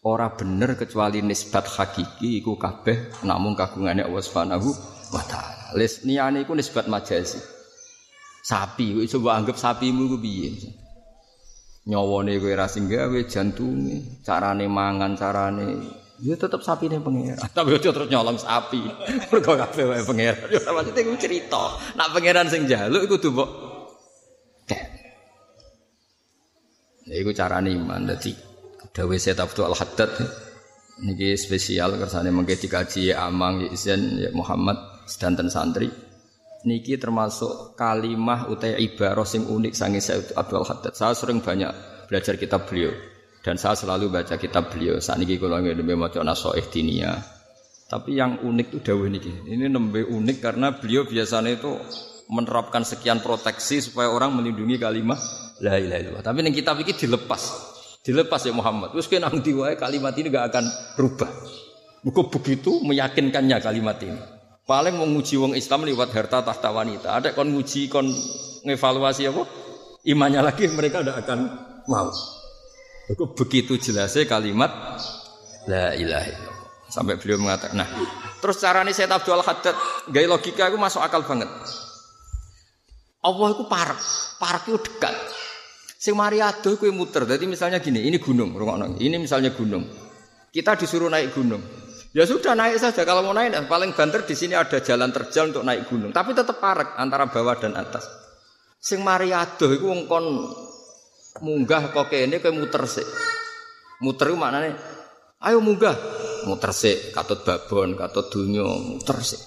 ora 0.00 0.32
bener 0.32 0.80
kecuali 0.80 1.20
nisbat 1.20 1.68
hakiki 1.68 2.40
iku 2.40 2.56
kabeh 2.56 3.20
namung 3.28 3.52
kagungane 3.52 4.00
Allah 4.00 4.24
Subhanahu 4.24 4.68
wa 5.12 5.22
taala. 5.28 5.76
Les 5.76 6.00
niyane 6.08 6.48
iku 6.48 6.56
nisbat 6.56 6.88
majazi. 6.88 7.40
Sapi 8.40 8.96
kowe 8.96 9.04
coba 9.04 9.36
anggap 9.36 9.60
sapimu 9.60 10.08
iku 10.08 10.16
piye? 10.16 10.50
Nyawane 11.84 12.40
kowe 12.40 12.52
ra 12.56 12.64
sing 12.64 12.88
gawe 12.88 13.20
jantunge, 13.28 14.24
carane 14.24 14.64
mangan, 14.64 15.12
carane 15.20 15.68
Ya 16.20 16.36
tetep 16.36 16.60
sapine 16.60 17.00
pangeran. 17.00 17.40
Tapi 17.56 17.80
aja 17.80 17.96
terus 17.96 18.12
nyolong 18.12 18.36
sapi. 18.36 18.84
Mergo 19.32 19.56
kabeh 19.56 19.84
wae 19.88 20.04
pangeran. 20.04 20.52
Ya 20.52 20.68
maksudnya 20.68 21.00
iku 21.00 21.16
cerita. 21.16 21.80
Nak 21.96 22.12
pangeran 22.12 22.44
sing 22.52 22.68
njaluk 22.68 23.08
iku 23.08 23.16
kudu 23.16 23.28
mbok 23.32 23.50
Ya 27.08 27.14
iku 27.24 27.32
carane 27.32 27.72
iman. 27.72 28.04
Dadi 28.04 28.49
dawuh 28.94 29.16
Sayyid 29.16 29.38
Abdul 29.38 29.66
Al 29.70 29.76
Haddad 29.78 30.10
niki 31.00 31.32
spesial 31.38 31.96
kersane 31.96 32.28
mengke 32.28 32.58
dikaji 32.58 33.14
Amang 33.16 33.64
Izan 33.72 34.20
ya 34.20 34.30
Muhammad 34.36 34.76
sedanten 35.08 35.48
santri. 35.48 35.88
Niki 36.60 37.00
termasuk 37.00 37.72
kalimah 37.72 38.52
utai 38.52 38.76
ibarah 38.84 39.24
sing 39.24 39.48
unik 39.48 39.72
sange 39.72 40.04
Sayyid 40.04 40.36
Abdul 40.36 40.60
Al 40.60 40.68
Haddad. 40.68 40.92
Saya 40.92 41.16
sering 41.16 41.40
banyak 41.40 41.72
belajar 42.10 42.36
kitab 42.36 42.68
beliau 42.68 42.92
dan 43.40 43.56
saya 43.56 43.72
selalu 43.72 44.12
baca 44.12 44.36
kitab 44.36 44.68
beliau. 44.68 45.00
Saat 45.00 45.24
kalau 45.24 45.56
nggak 45.56 45.76
nembe 45.76 45.96
maca 45.96 46.20
nasoih 46.20 46.66
dinia. 46.68 47.16
Tapi 47.90 48.14
yang 48.14 48.44
unik 48.44 48.66
itu 48.70 48.78
dawuh 48.86 49.08
niki. 49.10 49.50
Ini 49.50 49.66
nembe 49.66 50.04
unik 50.06 50.38
karena 50.38 50.76
beliau 50.78 51.08
biasanya 51.08 51.58
itu 51.58 51.74
menerapkan 52.30 52.86
sekian 52.86 53.18
proteksi 53.18 53.82
supaya 53.82 54.14
orang 54.14 54.30
melindungi 54.38 54.78
kalimat 54.78 55.18
la 55.58 55.74
ilaha 55.74 55.98
illallah. 55.98 56.22
Tapi 56.22 56.38
ning 56.46 56.54
kitab 56.54 56.78
iki 56.78 56.94
dilepas. 56.94 57.69
Dilepas 58.10 58.42
ya 58.42 58.50
Muhammad. 58.50 58.90
Terus 58.90 59.06
kena 59.06 59.30
nang 59.30 59.38
diwae 59.38 59.78
kalimat 59.78 60.10
ini 60.18 60.34
gak 60.34 60.50
akan 60.50 60.64
berubah. 60.98 61.30
Buku 62.02 62.26
begitu 62.26 62.82
meyakinkannya 62.82 63.62
kalimat 63.62 64.02
ini. 64.02 64.18
Paling 64.66 64.98
mau 64.98 65.06
nguji 65.06 65.38
wong 65.38 65.54
Islam 65.54 65.86
lewat 65.86 66.10
harta 66.10 66.42
tahta 66.42 66.74
wanita. 66.74 67.14
Ada 67.14 67.38
kon 67.38 67.54
nguji 67.54 67.86
kon 67.86 68.10
ngevaluasi 68.66 69.30
apa? 69.30 69.46
Imannya 70.02 70.42
lagi 70.42 70.66
mereka 70.66 71.06
tidak 71.06 71.22
akan 71.22 71.38
mau. 71.86 72.10
Buku 73.06 73.24
begitu 73.38 73.78
jelasnya 73.78 74.26
kalimat 74.26 74.74
la 75.70 75.94
ilaha. 75.94 76.50
Sampai 76.90 77.14
beliau 77.22 77.38
mengatakan, 77.38 77.78
nah 77.78 77.86
terus 78.42 78.58
caranya 78.58 78.90
saya 78.90 79.14
Abdul 79.14 79.46
Haddad 79.46 79.78
gaya 80.10 80.26
logika 80.26 80.66
aku 80.66 80.74
masuk 80.74 80.98
akal 80.98 81.22
banget. 81.22 81.46
Allah 83.22 83.48
itu 83.54 83.62
parek, 83.70 84.00
parek 84.42 84.62
itu 84.66 84.78
dekat. 84.90 85.14
Sing 86.00 86.16
mari 86.16 86.40
adoh 86.40 86.80
kuwi 86.80 86.88
muter. 86.88 87.28
Jadi 87.28 87.44
misalnya 87.44 87.76
gini, 87.76 88.00
ini 88.08 88.16
gunung, 88.16 88.56
rungokno. 88.56 88.96
Ini 88.96 89.20
misalnya 89.20 89.52
gunung. 89.52 89.84
Kita 90.48 90.72
disuruh 90.72 91.12
naik 91.12 91.36
gunung. 91.36 91.60
Ya 92.16 92.24
sudah 92.24 92.56
naik 92.56 92.80
saja. 92.80 93.04
Kalau 93.04 93.20
mau 93.20 93.36
naik, 93.36 93.68
paling 93.68 93.92
banter 93.92 94.24
di 94.24 94.32
sini 94.32 94.56
ada 94.56 94.80
jalan 94.80 95.12
terjal 95.12 95.52
untuk 95.52 95.60
naik 95.60 95.92
gunung. 95.92 96.08
Tapi 96.08 96.32
tetap 96.32 96.56
parek 96.56 96.96
antara 96.96 97.28
bawah 97.28 97.52
dan 97.60 97.76
atas. 97.76 98.08
Sing 98.80 99.04
mari 99.04 99.28
adoh 99.28 99.76
iku 99.76 99.92
wong 99.92 100.08
kon 100.08 100.24
munggah 101.44 101.92
kok 101.92 102.08
kene 102.08 102.40
kowe 102.40 102.48
muter 102.48 102.80
sik. 102.88 103.04
Muter 104.00 104.32
iku 104.32 104.40
maknane 104.40 104.72
ayo 105.44 105.60
munggah. 105.60 105.92
Muter 106.48 106.72
sik, 106.72 107.12
katut 107.12 107.44
babon, 107.44 107.92
katut 107.92 108.32
dunyo, 108.32 108.72
muter 108.80 109.20
sik. 109.20 109.40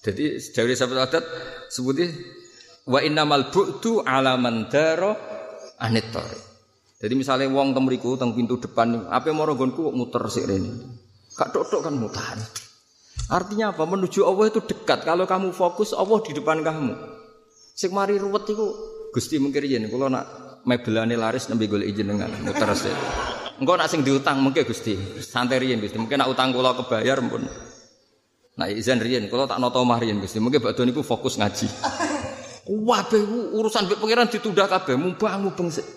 Jadi 0.00 0.40
dari 0.56 0.72
sahabat 0.72 0.98
adat 1.04 1.24
sebutnya 1.68 2.08
wa 2.88 3.04
innamal 3.04 3.52
bu'du 3.52 4.00
ala 4.08 4.40
man 4.40 4.72
daro 4.72 5.37
anitor. 5.78 6.26
Jadi 6.98 7.14
misalnya 7.14 7.46
wong 7.50 7.74
temriku 7.74 8.18
teng 8.18 8.34
pintu 8.34 8.58
depan, 8.58 9.06
apa 9.06 9.30
mau 9.30 9.46
gonku 9.54 9.94
muter 9.94 10.26
sih 10.26 10.42
ini. 10.42 10.98
Kak 11.38 11.54
tok 11.54 11.86
kan 11.86 11.94
mutar. 11.94 12.34
Artinya 13.30 13.70
apa? 13.70 13.86
Menuju 13.86 14.26
Allah 14.26 14.50
itu 14.50 14.58
dekat. 14.58 15.06
Kalau 15.06 15.22
kamu 15.28 15.54
fokus, 15.54 15.94
Allah 15.94 16.18
di 16.24 16.34
depan 16.34 16.64
kamu. 16.66 16.96
Sing 17.78 17.94
mari 17.94 18.18
ruwet 18.18 18.50
itu 18.50 18.66
Gusti 19.14 19.38
mungkin 19.38 19.62
yen 19.62 19.86
kalau 19.86 20.10
nak 20.10 20.26
mebelane 20.66 21.14
laris 21.14 21.46
nembe 21.46 21.70
golek 21.70 21.94
izin 21.94 22.10
dengan 22.10 22.34
muter 22.42 22.66
sih. 22.74 22.90
Engko 23.62 23.78
nak 23.78 23.86
sing 23.86 24.02
diutang 24.02 24.42
mungkin 24.42 24.66
Gusti, 24.66 24.98
santai 25.22 25.62
riyen 25.62 25.78
Gusti. 25.78 25.94
Mungkin 25.94 26.18
nak 26.18 26.28
utang 26.34 26.50
kula 26.50 26.74
kebayar 26.74 27.22
pun. 27.22 27.46
Nah 28.58 28.66
izin 28.66 28.98
riyen 28.98 29.30
kalau 29.30 29.46
tak 29.46 29.62
noto 29.62 29.78
mah 29.86 30.02
riyen 30.02 30.18
Gusti. 30.18 30.42
Mungkin 30.42 30.58
bakdo 30.58 30.82
niku 30.82 31.06
fokus 31.06 31.38
ngaji. 31.38 31.70
Wabe 32.68 33.18
urusan 33.56 33.88
mbek 33.88 33.96
pangeran 33.96 34.28
ditunda 34.28 34.68
kabeh, 34.68 34.92
mumbang 35.00 35.40
mubeng 35.40 35.72
sik. 35.72 35.88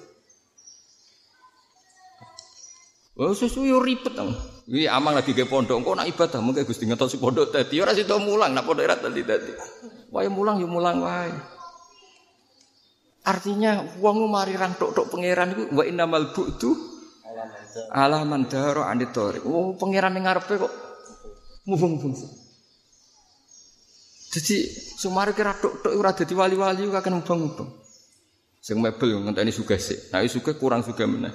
Oh 3.19 3.35
susu 3.35 3.67
yo 3.67 3.83
ribet 3.83 4.15
to. 4.15 4.23
Iki 4.71 4.87
amang 4.87 5.19
lagi 5.19 5.35
ke 5.35 5.43
pondok, 5.43 5.83
engko 5.83 5.99
nak 5.99 6.07
ibadah 6.07 6.39
mungkin 6.39 6.63
Gusti 6.63 6.87
ngetos 6.87 7.19
pondok 7.19 7.51
dadi 7.51 7.75
ora 7.83 7.91
sida 7.91 8.15
mulang, 8.15 8.55
nak 8.55 8.63
pondok 8.63 8.87
ora 8.87 8.95
dadi 8.95 9.21
dadi. 9.21 9.51
Wae 10.15 10.31
mulang 10.31 10.63
yo 10.63 10.71
mulang 10.71 11.03
wae. 11.03 11.33
Artinya 13.27 13.83
wong 13.99 14.31
mari 14.31 14.55
rang 14.55 14.73
tok-tok 14.79 15.11
pangeran 15.11 15.53
iku 15.53 15.63
wa 15.75 15.83
innamal 15.85 16.33
bu'du 16.33 16.71
ala 17.91 18.23
man 18.23 18.47
daro 18.47 18.87
anitori. 18.87 19.43
Oh 19.43 19.75
pangeran 19.75 20.15
ning 20.15 20.23
ngarepe 20.23 20.55
kok 20.55 20.73
mubeng-mubeng. 21.67 22.15
Jadi 24.31 24.63
sumare 24.95 25.35
kira 25.35 25.51
tok 25.59 25.83
tok 25.83 25.91
ora 25.91 26.15
dadi 26.15 26.31
wali-wali 26.31 26.87
akan 26.87 27.19
mubang-mubang. 27.19 27.67
Sing 28.63 28.79
mebel 28.79 29.19
ngenteni 29.27 29.51
sugih 29.51 29.75
sik. 29.75 30.13
Nah 30.15 30.23
sugih 30.23 30.55
kurang 30.55 30.87
sugih 30.87 31.03
meneh. 31.03 31.33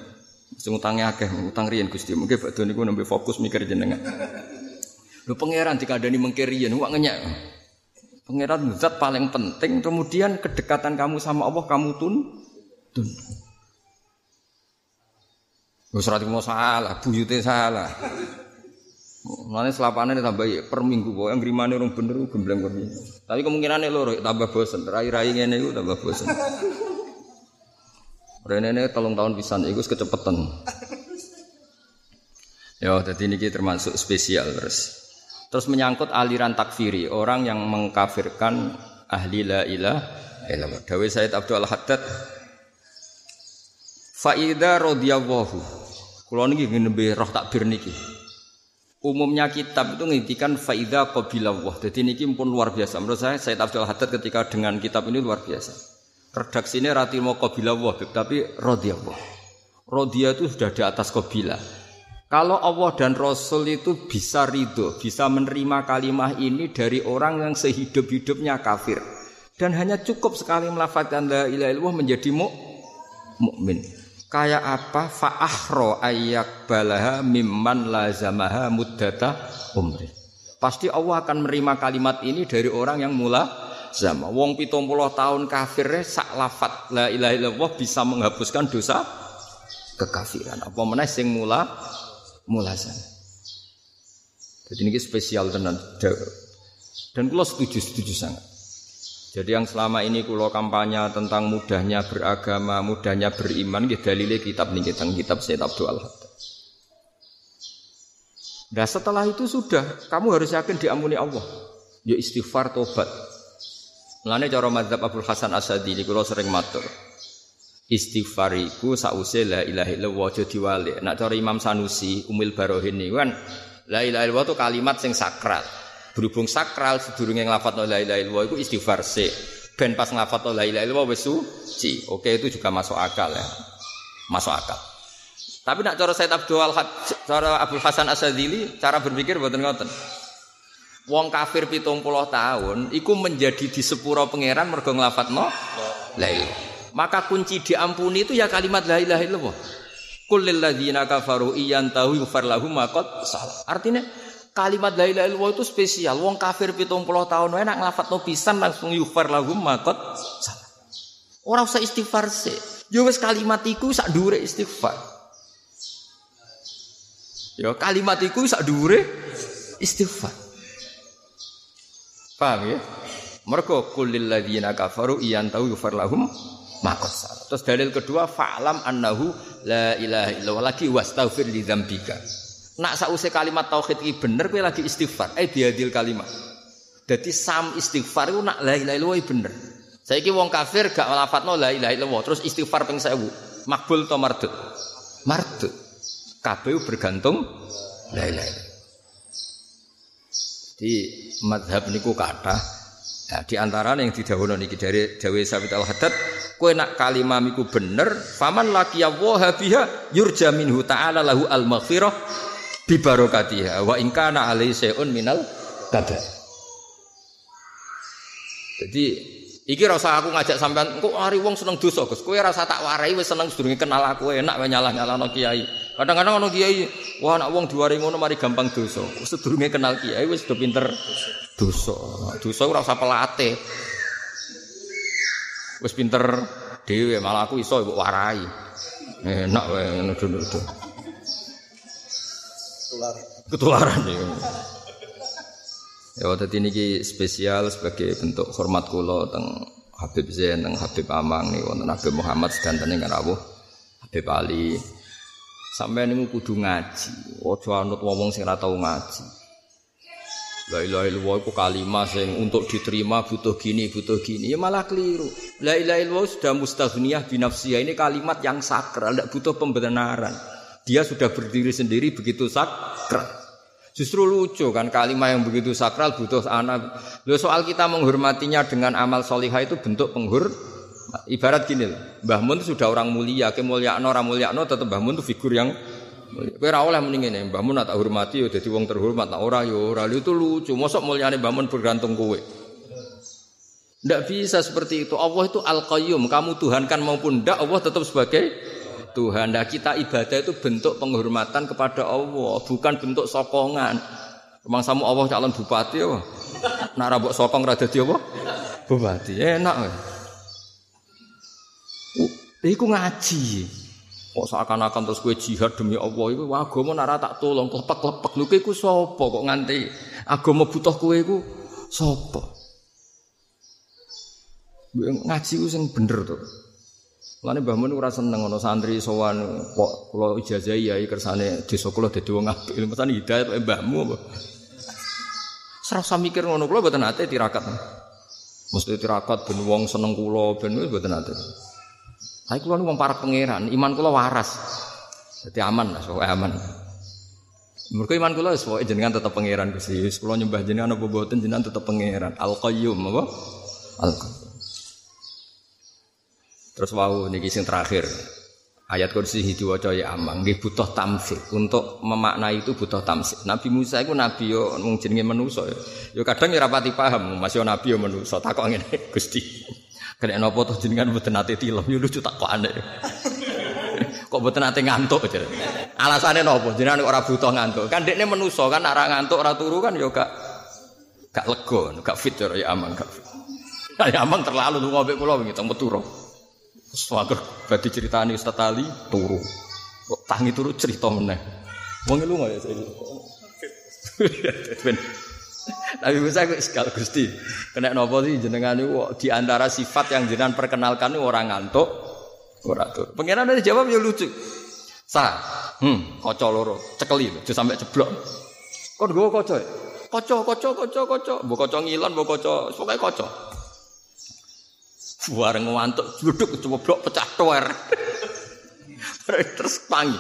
Sing 0.56 0.72
utange 0.72 1.04
akeh, 1.04 1.28
utang 1.52 1.68
riyen 1.68 1.92
Gusti. 1.92 2.16
Mungkin 2.16 2.40
badhe 2.40 2.64
niku 2.64 2.87
nembe 2.87 3.04
fokus 3.04 3.37
mikir 3.42 3.68
jenengan. 3.68 4.00
Lho 5.26 5.35
pangeran 5.35 5.76
dikandani 5.76 6.16
mengke 6.16 6.48
riyen 6.48 6.72
wak 6.78 6.94
ngenyek. 6.94 7.18
Pangeran 8.24 8.72
zat 8.78 8.96
paling 8.96 9.28
penting, 9.28 9.85
kemudian 9.85 10.38
kedekatan 10.40 10.96
kamu 10.96 11.20
sama 11.20 11.46
Allah 11.50 11.66
kamu 11.68 11.98
tun 12.00 12.14
tun. 12.94 13.06
Wis 15.92 16.06
ora 16.09 16.22
salah, 16.40 16.94
buyute 17.02 17.38
salah. 17.44 17.90
Mulane 19.26 19.74
selapane 19.74 20.14
tambah 20.22 20.46
per 20.70 20.86
minggu 20.86 21.10
kok 21.10 21.28
yang 21.34 21.40
grimane 21.42 21.74
orang 21.74 21.90
bener 21.98 22.30
gembleng 22.30 22.62
minggu. 22.62 23.26
Tapi 23.26 23.40
kemungkinane 23.42 23.90
loro 23.90 24.14
tambah 24.22 24.54
bosen. 24.54 24.86
Rai-rai 24.86 25.34
ngene 25.34 25.58
iku 25.58 25.74
tambah 25.74 25.98
bosen. 25.98 26.30
Rene 28.46 28.70
ini 28.70 28.86
tolong 28.94 29.18
tahun 29.18 29.34
pisan 29.34 29.66
iku 29.66 29.82
kecepetan. 29.82 30.38
Ya, 32.78 32.94
jadi 33.02 33.26
ini 33.26 33.42
termasuk 33.50 33.98
spesial 33.98 34.46
terus. 34.54 35.02
Terus 35.50 35.66
menyangkut 35.66 36.14
aliran 36.14 36.54
takfiri, 36.54 37.10
orang 37.10 37.42
yang 37.42 37.58
mengkafirkan 37.66 38.78
ahli 39.10 39.42
la 39.42 39.66
ilaha 39.66 40.46
illallah. 40.46 40.82
Dawe 40.86 41.06
Said 41.10 41.34
Abdul 41.34 41.66
Haddad 41.66 41.98
Faida 44.14 44.78
radhiyallahu. 44.78 45.58
Kula 46.30 46.46
niki 46.46 46.70
nembe 46.70 47.14
roh 47.18 47.30
takbir 47.30 47.66
niki. 47.66 48.15
Umumnya 49.04 49.52
kitab 49.52 49.96
itu 49.96 50.09
menghentikan 50.09 50.56
faida 50.56 51.12
qabilallah. 51.12 51.76
Jadi 51.85 52.00
ini 52.00 52.16
pun 52.32 52.48
luar 52.48 52.72
biasa. 52.72 52.96
Menurut 52.96 53.20
saya 53.20 53.37
Said 53.37 53.61
Abdul 53.61 53.85
Haddad 53.85 54.09
ketika 54.09 54.48
dengan 54.48 54.80
kitab 54.80 55.04
ini 55.12 55.20
luar 55.20 55.44
biasa. 55.44 55.72
Redaksi 56.32 56.80
ini 56.80 56.88
rati 56.92 57.20
mau 57.20 57.37
qabilallah, 57.37 57.96
tapi 58.12 58.44
radhiyallah. 58.56 59.16
Radhiya 59.87 60.37
itu 60.37 60.48
sudah 60.48 60.72
di 60.72 60.82
atas 60.85 61.12
qabilah. 61.12 61.61
Kalau 62.26 62.59
Allah 62.59 62.90
dan 62.98 63.14
Rasul 63.14 63.70
itu 63.70 64.11
bisa 64.11 64.50
ridho, 64.50 64.98
bisa 64.98 65.30
menerima 65.30 65.87
kalimah 65.87 66.35
ini 66.42 66.74
dari 66.74 66.98
orang 67.06 67.38
yang 67.38 67.54
sehidup-hidupnya 67.54 68.59
kafir. 68.59 68.98
Dan 69.56 69.72
hanya 69.72 69.96
cukup 70.02 70.37
sekali 70.37 70.68
melafazkan 70.68 71.30
la 71.30 71.48
ilaha 71.48 71.70
illallah 71.72 71.94
menjadi 71.96 72.28
mukmin 73.40 73.95
kayak 74.37 74.61
apa 74.61 75.09
fa'ahro 75.09 75.96
ayak 76.05 76.68
balaha 76.68 77.25
mimman 77.25 77.88
lazamaha 77.88 78.68
muddata 78.68 79.33
umri. 79.72 80.12
Pasti 80.61 80.92
Allah 80.92 81.25
akan 81.25 81.49
menerima 81.49 81.81
kalimat 81.81 82.20
ini 82.20 82.44
dari 82.44 82.68
orang 82.68 83.01
yang 83.01 83.16
mula 83.16 83.49
zaman. 83.96 84.29
Wong 84.29 84.61
pitung 84.61 84.85
puluh 84.85 85.09
tahun 85.16 85.49
kafir 85.49 85.88
sak 86.05 86.37
lafat 86.37 86.92
la 86.92 87.09
ilaha 87.09 87.33
illallah 87.33 87.70
bisa 87.81 88.05
menghapuskan 88.05 88.68
dosa 88.68 89.01
kekafiran. 89.96 90.61
Apa 90.68 90.85
meneh 90.85 91.09
sing 91.09 91.33
mula 91.33 91.64
mula 92.44 92.77
zaman. 92.77 93.09
Jadi 94.68 94.81
ini 94.85 95.01
spesial 95.01 95.49
tenan. 95.49 95.81
Dan 97.16 97.33
kalau 97.33 97.46
setuju 97.49 97.81
setuju 97.81 98.12
sangat. 98.12 98.44
Jadi 99.37 99.53
yang 99.53 99.68
selama 99.68 100.01
ini 100.01 100.25
kulo 100.25 100.49
kampanye 100.49 101.12
tentang 101.12 101.53
mudahnya 101.53 102.01
beragama, 102.09 102.81
mudahnya 102.81 103.29
beriman, 103.37 103.85
gitu 103.85 104.09
dalilnya 104.09 104.40
kitab 104.40 104.72
nih 104.72 104.88
kita 104.88 105.05
kitab 105.12 105.44
Sayyid 105.44 105.61
Abdul 105.61 105.92
Nah 108.72 108.87
setelah 108.88 109.29
itu 109.29 109.44
sudah, 109.44 110.09
kamu 110.09 110.40
harus 110.40 110.57
yakin 110.57 110.81
diampuni 110.81 111.20
Allah. 111.20 111.44
Ya 112.09 112.16
istighfar 112.16 112.72
tobat. 112.72 113.05
Mulane 114.25 114.49
cara 114.49 114.72
mazhab 114.72 115.05
Abdul 115.05 115.29
Hasan 115.29 115.53
Asadi 115.53 115.92
ini 115.92 116.03
kulo 116.09 116.25
sering 116.25 116.49
matur. 116.49 116.83
istighfar 117.87 118.59
iku 118.59 118.99
sause 118.99 119.46
la 119.46 119.62
diwalik. 119.62 120.99
Nak 120.99 121.14
cara 121.14 121.35
Imam 121.38 121.62
Sanusi 121.62 122.27
Umil 122.27 122.51
Barohin 122.51 122.99
niku 122.99 123.22
kan 123.22 123.31
la 123.87 124.03
illallah 124.03 124.42
itu 124.42 124.55
kalimat 124.59 124.99
sing 124.99 125.14
sakral. 125.14 125.62
Berhubung 126.16 126.48
sakral 126.48 126.96
sedurunge 126.96 127.44
nglafadzno 127.44 127.85
la 127.85 128.00
ilaha 128.00 128.16
illallah 128.16 128.44
iku 128.48 128.57
istighfar 128.57 129.05
sik. 129.05 129.29
Ben 129.76 129.92
pas 129.92 130.09
nglafadzno 130.09 130.57
la 130.57 130.64
ilaha 130.64 130.88
illallah 130.88 131.12
wis 131.12 131.20
suci. 131.29 132.09
Oke 132.09 132.40
itu 132.40 132.48
juga 132.57 132.72
masuk 132.72 132.96
akal 132.96 133.37
ya. 133.37 133.44
Masuk 134.33 134.57
akal. 134.57 134.81
Tapi 135.61 135.85
nak 135.85 136.00
cara 136.00 136.16
Said 136.16 136.33
Abdul 136.33 136.59
cara 137.29 137.61
Abdul 137.61 137.83
Hasan 137.85 138.09
Asadili 138.09 138.81
cara 138.81 139.05
berpikir 139.05 139.37
mboten 139.37 139.61
ngoten. 139.61 139.88
Wong 141.07 141.31
kafir 141.31 141.70
pitung 141.70 142.02
puluh 142.02 142.26
tahun, 142.26 142.90
iku 142.90 143.14
menjadi 143.14 143.70
di 143.70 143.79
sepuro 143.79 144.26
pangeran 144.26 144.66
mergo 144.66 144.90
nglafatno 144.90 145.46
la 146.18 146.26
ilaha 146.26 146.66
maka 146.96 147.29
kunci 147.29 147.61
diampuni 147.61 148.24
itu 148.24 148.33
ya 148.33 148.48
kalimat 148.48 148.88
la 148.88 148.96
ilaha 148.96 149.22
illallah. 149.22 149.57
Kullil 150.26 150.59
ladzina 150.59 151.05
kafaru 151.05 151.55
iyantahu 151.55 152.18
yufar 152.18 152.42
lahum 152.48 152.72
maqad 152.72 153.22
salah. 153.29 153.68
Artinya 153.68 154.00
kalimat 154.57 154.97
la 154.97 155.05
ilaha 155.05 155.29
illallah 155.29 155.53
itu 155.53 155.64
spesial. 155.69 156.16
Wong 156.16 156.40
kafir 156.40 156.73
70 156.73 157.05
tahun 157.05 157.49
wae 157.53 157.64
nak 157.69 157.77
nglafatno 157.77 158.25
pisan 158.25 158.57
langsung 158.57 158.97
yufar 158.97 159.29
lahum 159.29 159.61
maqad 159.61 159.95
salah. 160.40 160.64
Ora 161.45 161.61
usah 161.62 161.85
istighfar 161.85 162.33
sih. 162.33 162.57
Yo 162.88 163.05
wis 163.05 163.21
kalimat 163.21 163.61
iku 163.69 163.92
sak 163.92 164.09
dhuwure 164.11 164.40
istighfar. 164.40 164.97
Yo 167.61 167.77
kalimat 167.77 168.16
iku 168.25 168.49
sak 168.49 168.64
dhuwure 168.64 169.05
istighfar. 169.79 170.33
Paham 172.40 172.61
ya? 172.73 172.79
Mergo 173.47 173.95
kulil 173.95 174.27
ladzina 174.27 174.75
kafaru 174.75 175.23
iyantahu 175.23 175.71
yufar 175.71 175.95
lahum 175.95 176.27
makot 176.83 177.12
salah. 177.12 177.45
Terus 177.47 177.62
dalil 177.62 177.88
kedua 177.95 178.27
fa'lam 178.27 178.83
annahu 178.83 179.31
la 179.69 179.95
ilaha 180.01 180.31
illallah 180.35 180.64
lagi 180.75 180.90
wastaghfir 180.90 181.47
li 181.47 181.62
dzambika. 181.62 182.45
Nak 182.76 182.92
sause 183.00 183.32
kalimat 183.32 183.72
tauhid 183.72 184.04
iki 184.04 184.20
bener 184.20 184.52
kowe 184.52 184.60
lagi 184.60 184.84
istighfar. 184.84 185.32
Eh 185.40 185.48
biadil 185.48 185.88
kalimat. 185.88 186.28
Jadi 187.06 187.30
sam 187.32 187.72
istighfar 187.78 188.34
itu 188.34 188.40
nak 188.42 188.60
la 188.60 188.76
ilaha 188.76 188.96
illallah 188.98 189.24
bener. 189.24 189.52
Saiki 190.06 190.30
wong 190.30 190.52
kafir 190.52 190.92
gak 190.92 191.08
nglafatno 191.08 191.56
la 191.56 191.72
ilaha 191.72 191.92
illallah 191.96 192.20
terus 192.26 192.44
istighfar 192.44 192.84
ping 192.84 193.00
1000. 193.00 193.66
Makbul 193.70 194.06
to 194.06 194.16
mardut? 194.20 194.52
Mardut. 195.24 195.72
Kabeh 196.44 196.78
bergantung 196.84 197.42
la 198.12 198.22
ilaha 198.28 198.46
illallah. 198.46 198.74
Di 200.76 200.92
madhab 201.48 201.88
niku 201.88 202.12
kata 202.12 202.76
Nah, 203.26 203.42
di 203.42 203.58
antara 203.58 203.98
yang 203.98 204.14
didhawuhna 204.14 204.54
niki 204.54 204.78
dari 204.78 205.18
Dawe 205.18 205.40
Sabit 205.42 205.74
Al-Haddad, 205.74 206.14
kowe 206.62 206.70
nak 206.70 206.94
kalimah 206.94 207.42
miku 207.42 207.66
bener, 207.66 208.14
faman 208.14 208.70
laki 208.70 209.02
Allah 209.02 209.50
biha 209.58 210.14
yurja 210.14 210.54
minhu 210.54 210.86
ta'ala 210.86 211.26
lahu 211.26 211.42
al-maghfirah 211.50 212.14
bi 212.14 212.56
barokatiha 212.94 213.83
wa 213.83 213.99
in 213.99 214.14
kana 214.14 214.46
alai 214.46 214.70
sayun 214.70 215.11
minal 215.11 215.42
kada. 215.90 216.22
Jadi 218.77 219.05
iki 219.66 219.83
rasa 219.88 220.22
aku 220.22 220.31
ngajak 220.31 220.61
sampean 220.62 221.01
engko 221.01 221.18
ari 221.18 221.42
wong 221.42 221.59
seneng 221.59 221.83
dosa 221.83 222.07
Gus. 222.07 222.22
Kowe 222.22 222.38
rasa 222.38 222.62
tak 222.68 222.87
warai 222.87 223.16
wis 223.18 223.27
seneng 223.27 223.51
sedurunge 223.51 223.75
kenal 223.75 224.05
aku 224.07 224.31
enak 224.31 224.55
wae 224.62 224.70
nyalah-nyalahno 224.70 225.27
kiai. 225.35 225.66
Kadang-kadang 225.96 226.38
ono 226.38 226.53
kiai, 226.53 226.87
wah 227.25 227.40
anak 227.40 227.51
wong 227.51 227.64
diwari 227.66 227.99
ngono 227.99 228.20
mari 228.20 228.38
gampang 228.38 228.70
dosa. 228.70 229.03
Sedurunge 229.27 229.72
kenal 229.72 229.99
kiai 229.99 230.29
wis 230.31 230.46
do 230.46 230.55
pinter 230.55 230.87
dosa. 231.59 231.96
Dosa 232.38 232.62
ora 232.70 232.85
usah 232.85 233.01
pelatih. 233.01 233.57
Wis 235.83 235.92
pinter 235.96 236.22
dhewe 236.87 237.18
malah 237.18 237.51
aku 237.51 237.59
iso 237.59 237.83
mbok 237.83 237.99
warai. 237.99 238.44
Enak 239.27 239.64
wae 239.72 240.05
nudu-nudu. 240.05 240.86
Ketularan. 242.96 243.24
Ketularan 243.52 244.00
ya. 244.09 244.24
Ya 246.16 246.32
dadi 246.32 246.56
niki 246.64 246.87
spesial 247.04 247.68
sebagai 247.68 248.16
bentuk 248.16 248.48
hormat 248.56 248.88
kula 248.88 249.28
teng 249.28 249.68
Habib 250.00 250.32
Zain 250.32 250.64
teng 250.64 250.72
Habib 250.72 251.04
Amang 251.12 251.52
nih 251.52 251.61
wonten 251.61 251.92
Habib 251.92 252.16
Muhammad 252.16 252.56
sedanten 252.56 252.88
kan 252.96 253.12
rawuh 253.12 253.37
Habib 254.00 254.24
Ali. 254.32 254.80
Sampai 255.76 256.09
niku 256.09 256.40
kudu 256.40 256.56
ngaji. 256.56 257.44
Ojo 257.44 257.76
anut 257.76 258.00
wong 258.00 258.32
sing 258.32 258.48
ora 258.48 258.56
tau 258.56 258.72
ngaji. 258.72 259.24
La 260.72 260.80
ilaha 260.82 261.04
illallah 261.04 261.37
itu 261.44 261.52
kalimat 261.52 262.09
yang 262.16 262.42
untuk 262.42 262.66
diterima 262.66 263.22
butuh 263.22 263.54
gini, 263.61 263.87
butuh 263.92 264.18
gini. 264.24 264.50
Ya 264.50 264.59
malah 264.59 264.88
keliru. 264.88 265.28
La 265.61 265.76
ilaha 265.76 266.00
illallah 266.00 266.26
sudah 266.26 266.56
mustaghniyah 266.56 267.28
binafsiyah. 267.28 267.85
Ini 267.85 267.92
kalimat 267.92 268.40
yang 268.40 268.64
sakral, 268.64 269.14
tidak 269.14 269.30
butuh 269.30 269.54
pembenaran. 269.54 270.56
Dia 270.87 271.03
sudah 271.03 271.35
berdiri 271.35 271.75
sendiri 271.75 272.14
begitu 272.14 272.46
sakral. 272.46 273.27
Justru 273.96 274.22
lucu 274.22 274.70
kan 274.70 274.87
kalimat 274.87 275.35
yang 275.35 275.42
begitu 275.42 275.75
sakral 275.75 276.14
butuh 276.14 276.46
anak. 276.46 276.94
Loh, 277.27 277.40
soal 277.40 277.66
kita 277.66 277.90
menghormatinya 277.90 278.62
dengan 278.62 278.94
amal 278.94 279.27
solihah 279.27 279.66
itu 279.66 279.75
bentuk 279.83 280.14
penghur. 280.14 280.53
Ibarat 281.27 281.66
gini 281.66 281.90
loh, 281.90 282.01
Mbah 282.22 282.40
Mun 282.44 282.61
sudah 282.61 282.92
orang 282.92 283.09
mulia, 283.09 283.55
kemuliaan 283.55 284.03
orang 284.05 284.27
muliaan 284.27 284.59
tetap 284.62 284.85
Mbah 284.85 285.01
Mun 285.01 285.16
itu 285.18 285.25
figur 285.25 285.55
yang 285.55 285.70
Kowe 286.37 286.68
ora 286.68 286.83
oleh 286.85 287.01
mending 287.01 287.31
ngene, 287.31 287.40
Mbah 287.49 287.62
Mun 287.64 287.81
tak 287.81 287.96
hormati 287.96 288.44
yo 288.44 288.53
dadi 288.53 288.68
wong 288.68 288.85
terhormat, 288.85 289.31
tak 289.31 289.40
ora 289.40 289.64
yo 289.64 289.94
ora 289.94 290.05
itu 290.11 290.35
lucu. 290.35 290.77
Mosok 290.77 291.01
mulyane 291.01 291.40
Mbah 291.40 291.53
Mun 291.55 291.66
bergantung 291.70 292.12
kowe. 292.18 292.37
Tidak 292.37 294.20
bisa 294.29 294.61
seperti 294.61 295.09
itu. 295.09 295.16
Allah 295.16 295.49
itu 295.49 295.59
Al-Qayyum. 295.59 296.31
Kamu 296.31 296.61
Tuhankan 296.61 297.01
maupun 297.01 297.42
tidak, 297.42 297.59
Allah 297.59 297.81
tetap 297.81 298.07
sebagai 298.07 298.55
Tuhan. 299.16 299.57
Nah, 299.57 299.64
kita 299.64 299.96
ibadah 299.96 300.38
itu 300.44 300.52
bentuk 300.61 301.00
penghormatan 301.00 301.64
kepada 301.64 302.05
Allah, 302.05 302.61
bukan 302.61 302.94
bentuk 303.00 303.24
sokongan. 303.24 303.96
Memang 304.68 304.83
samu 304.85 305.09
Allah 305.09 305.24
calon 305.24 305.57
bupati 305.57 306.05
ya. 306.05 306.20
Nak 307.00 307.09
rabok 307.09 307.33
sokong 307.33 307.64
rada 307.64 307.87
dia 307.88 308.05
apa? 308.05 308.18
Bupati. 308.85 309.38
Enak. 309.40 309.76
Uh, 312.18 312.31
iku 312.66 312.90
ngaji. 312.90 313.64
Kok 314.37 314.44
seakan-akan 314.52 315.09
terus 315.09 315.24
gue 315.24 315.33
jihad 315.33 315.72
demi 315.81 315.96
Allah 315.96 316.26
itu 316.29 316.44
agama 316.52 316.92
nara 316.92 317.16
tak 317.16 317.40
tolong 317.40 317.72
lepek-lepek 317.72 318.37
lu 318.37 318.44
iku 318.44 318.76
sapa 318.76 319.16
kok 319.16 319.44
nganti 319.48 319.88
agama 320.29 320.68
butuh 320.68 320.92
kowe 320.92 321.16
iku 321.16 321.40
sapa 321.88 322.44
ngaji 324.92 325.55
ku 325.57 325.66
sing 325.72 325.88
bener 325.88 326.20
to 326.29 326.37
Lane 327.44 327.61
Mbah 327.61 327.77
Mun 327.77 327.92
ora 327.92 328.09
seneng 328.09 328.49
ana 328.49 328.57
santri 328.57 328.96
sowan 329.03 329.42
kok 329.77 329.92
kula 330.14 330.40
ijazah 330.40 330.72
yai 330.72 331.05
kersane 331.05 331.68
desa 331.68 331.92
kula 331.92 332.09
dadi 332.09 332.33
wong 332.33 332.49
apik 332.49 332.79
mestane 332.88 333.12
hidayat 333.12 333.53
wae 333.53 333.61
mbahmu 333.61 333.99
apa 334.09 334.16
Serasa 335.85 336.16
mikir 336.16 336.49
ngono 336.49 336.64
kula 336.64 336.81
mboten 336.81 337.05
ate 337.05 337.29
tirakat 337.29 337.62
Mesti 338.72 338.99
tirakat 338.99 339.46
ben 339.46 339.61
wong 339.62 339.85
seneng 339.87 340.16
kula 340.16 340.57
ben 340.59 340.75
wis 340.81 340.88
mboten 340.88 341.12
ate 341.12 341.35
saya 342.46 342.62
kulo 342.62 342.79
wong 342.79 342.94
para 342.94 343.18
pangeran, 343.18 343.66
iman 343.75 343.90
kulo 343.99 344.14
waras. 344.14 344.55
Jadi 345.42 345.59
aman 345.59 345.99
lah, 345.99 345.99
soalnya 345.99 346.31
aman. 346.31 346.55
Mereka 347.90 348.14
iman 348.22 348.33
kulo 348.38 348.55
soalnya 348.55 348.87
jenengan 348.87 349.18
tetap 349.18 349.35
pangeran 349.35 349.75
Gusti. 349.75 349.99
Kulo 350.22 350.38
nyembah 350.38 350.62
jenengan 350.62 350.94
apa 350.94 351.11
boten 351.11 351.42
jenengan 351.42 351.66
tetap 351.66 351.83
pangeran. 351.83 352.38
Al 352.38 352.55
Qayyum 352.55 353.03
apa? 353.11 353.22
Al 353.99 354.12
Qayyum. 354.14 354.36
Terus 356.76 356.92
wow 356.92 357.32
niki 357.32 357.48
sing 357.48 357.64
terakhir. 357.64 358.04
Ayat 358.86 359.10
kursi 359.10 359.42
diwaca 359.42 359.90
ya 359.90 360.14
amang 360.14 360.44
nggih 360.44 360.60
butuh 360.60 360.92
tamsik. 360.92 361.50
Untuk 361.56 362.04
memaknai 362.04 362.60
itu 362.60 362.76
butuh 362.76 363.00
tamsik. 363.00 363.48
Nabi 363.48 363.72
Musa 363.72 364.04
itu 364.04 364.12
nabi 364.12 364.52
yo 364.52 364.76
mung 364.78 365.00
jenenge 365.00 365.24
manusa 365.24 365.64
yo. 365.66 365.74
Yo 366.12 366.22
kadang 366.22 366.52
ya 366.54 366.62
rapati 366.62 366.92
paham, 366.94 367.40
masih 367.40 367.64
nabi 367.64 367.96
yo 367.96 367.98
manusa. 367.98 368.38
Takok 368.38 368.68
ngene 368.68 368.86
Gusti. 369.16 369.40
Kena 370.20 370.36
nopo 370.36 370.68
toh 370.68 370.76
jenengan 370.76 371.08
mboten 371.10 371.32
nate 371.32 371.56
tilem 371.56 371.82
yo 371.88 371.98
lucu 372.00 372.20
kok 372.24 372.36
kok 374.30 374.38
mboten 374.38 374.62
nate 374.62 374.80
ngantuk 374.84 375.26
aja. 375.26 375.40
Alasane 375.96 376.44
nopo? 376.44 376.76
Jenengan 376.76 377.02
ora 377.08 377.24
butuh 377.24 377.50
ngantuk. 377.56 377.88
Kan 377.88 378.04
dekne 378.04 378.29
menusa 378.29 378.68
kan 378.68 378.85
ora 378.85 379.08
ngantuk 379.16 379.40
ora 379.40 379.56
turu 379.56 379.81
kan 379.81 379.96
yo 379.96 380.12
gak 380.12 380.29
gak 381.33 381.48
lega, 381.48 382.00
gak 382.04 382.16
fit 382.20 382.37
ya 382.37 382.68
amang 382.68 382.92
gak. 382.92 383.08
Ya 384.12 384.29
amang 384.29 384.44
terlalu 384.44 384.77
lu 384.85 384.92
ngobek 384.92 385.16
kula 385.16 385.40
wingi 385.40 385.56
teng. 385.56 385.72
Swager 386.97 387.37
badhe 387.69 387.92
critani 387.92 388.33
Ustaz 388.33 388.57
Ali 388.57 388.88
turu. 389.13 389.37
Kok 390.09 390.21
tangi 390.25 390.57
turu 390.57 390.73
cerita 390.73 391.13
meneh. 391.13 391.37
Wong 392.09 392.25
lu 392.25 392.40
ya 392.49 392.57
saya. 392.57 392.87
Nabi 396.01 396.19
Musa 396.25 396.49
kok 396.49 396.63
sekal 396.63 396.88
Gusti. 396.94 397.29
Kena 397.77 397.92
nopo 397.92 398.25
sih 398.25 398.40
jenengan 398.40 398.79
itu 398.81 398.97
di 399.21 399.29
antara 399.29 399.69
sifat 399.69 400.17
yang 400.17 400.25
jenengan 400.25 400.57
perkenalkan 400.57 401.13
itu 401.13 401.21
orang 401.21 401.53
ngantuk, 401.53 401.88
ora 402.65 402.88
tur. 402.94 403.13
Pengiran 403.13 403.44
dari 403.44 403.61
jawab 403.61 403.90
ya 403.92 404.01
lucu. 404.01 404.31
Sa, 405.07 405.38
hmm, 405.83 406.19
kocok 406.19 406.51
loro, 406.51 406.77
cekeli 406.99 407.31
lho, 407.31 407.40
sampai 407.47 407.79
ceblok. 407.79 408.11
Kon 408.99 409.11
gue 409.13 409.29
kocok. 409.31 409.61
Kocok, 410.11 410.40
kocok, 410.42 410.73
kocok, 410.75 411.05
kocok. 411.07 411.38
Mbok 411.47 411.57
kocok 411.67 411.81
ngilon, 411.87 412.11
mbok 412.15 412.27
kocok, 412.35 412.75
pokoke 412.75 412.97
kocok. 412.99 413.31
Bareng 415.27 415.66
ngantuk 415.66 416.06
duduk 416.22 416.54
coba 416.62 416.77
blok 416.79 416.98
pecah 417.10 417.27
toer. 417.35 417.66
Terus 419.27 419.83
pangi. 419.90 420.14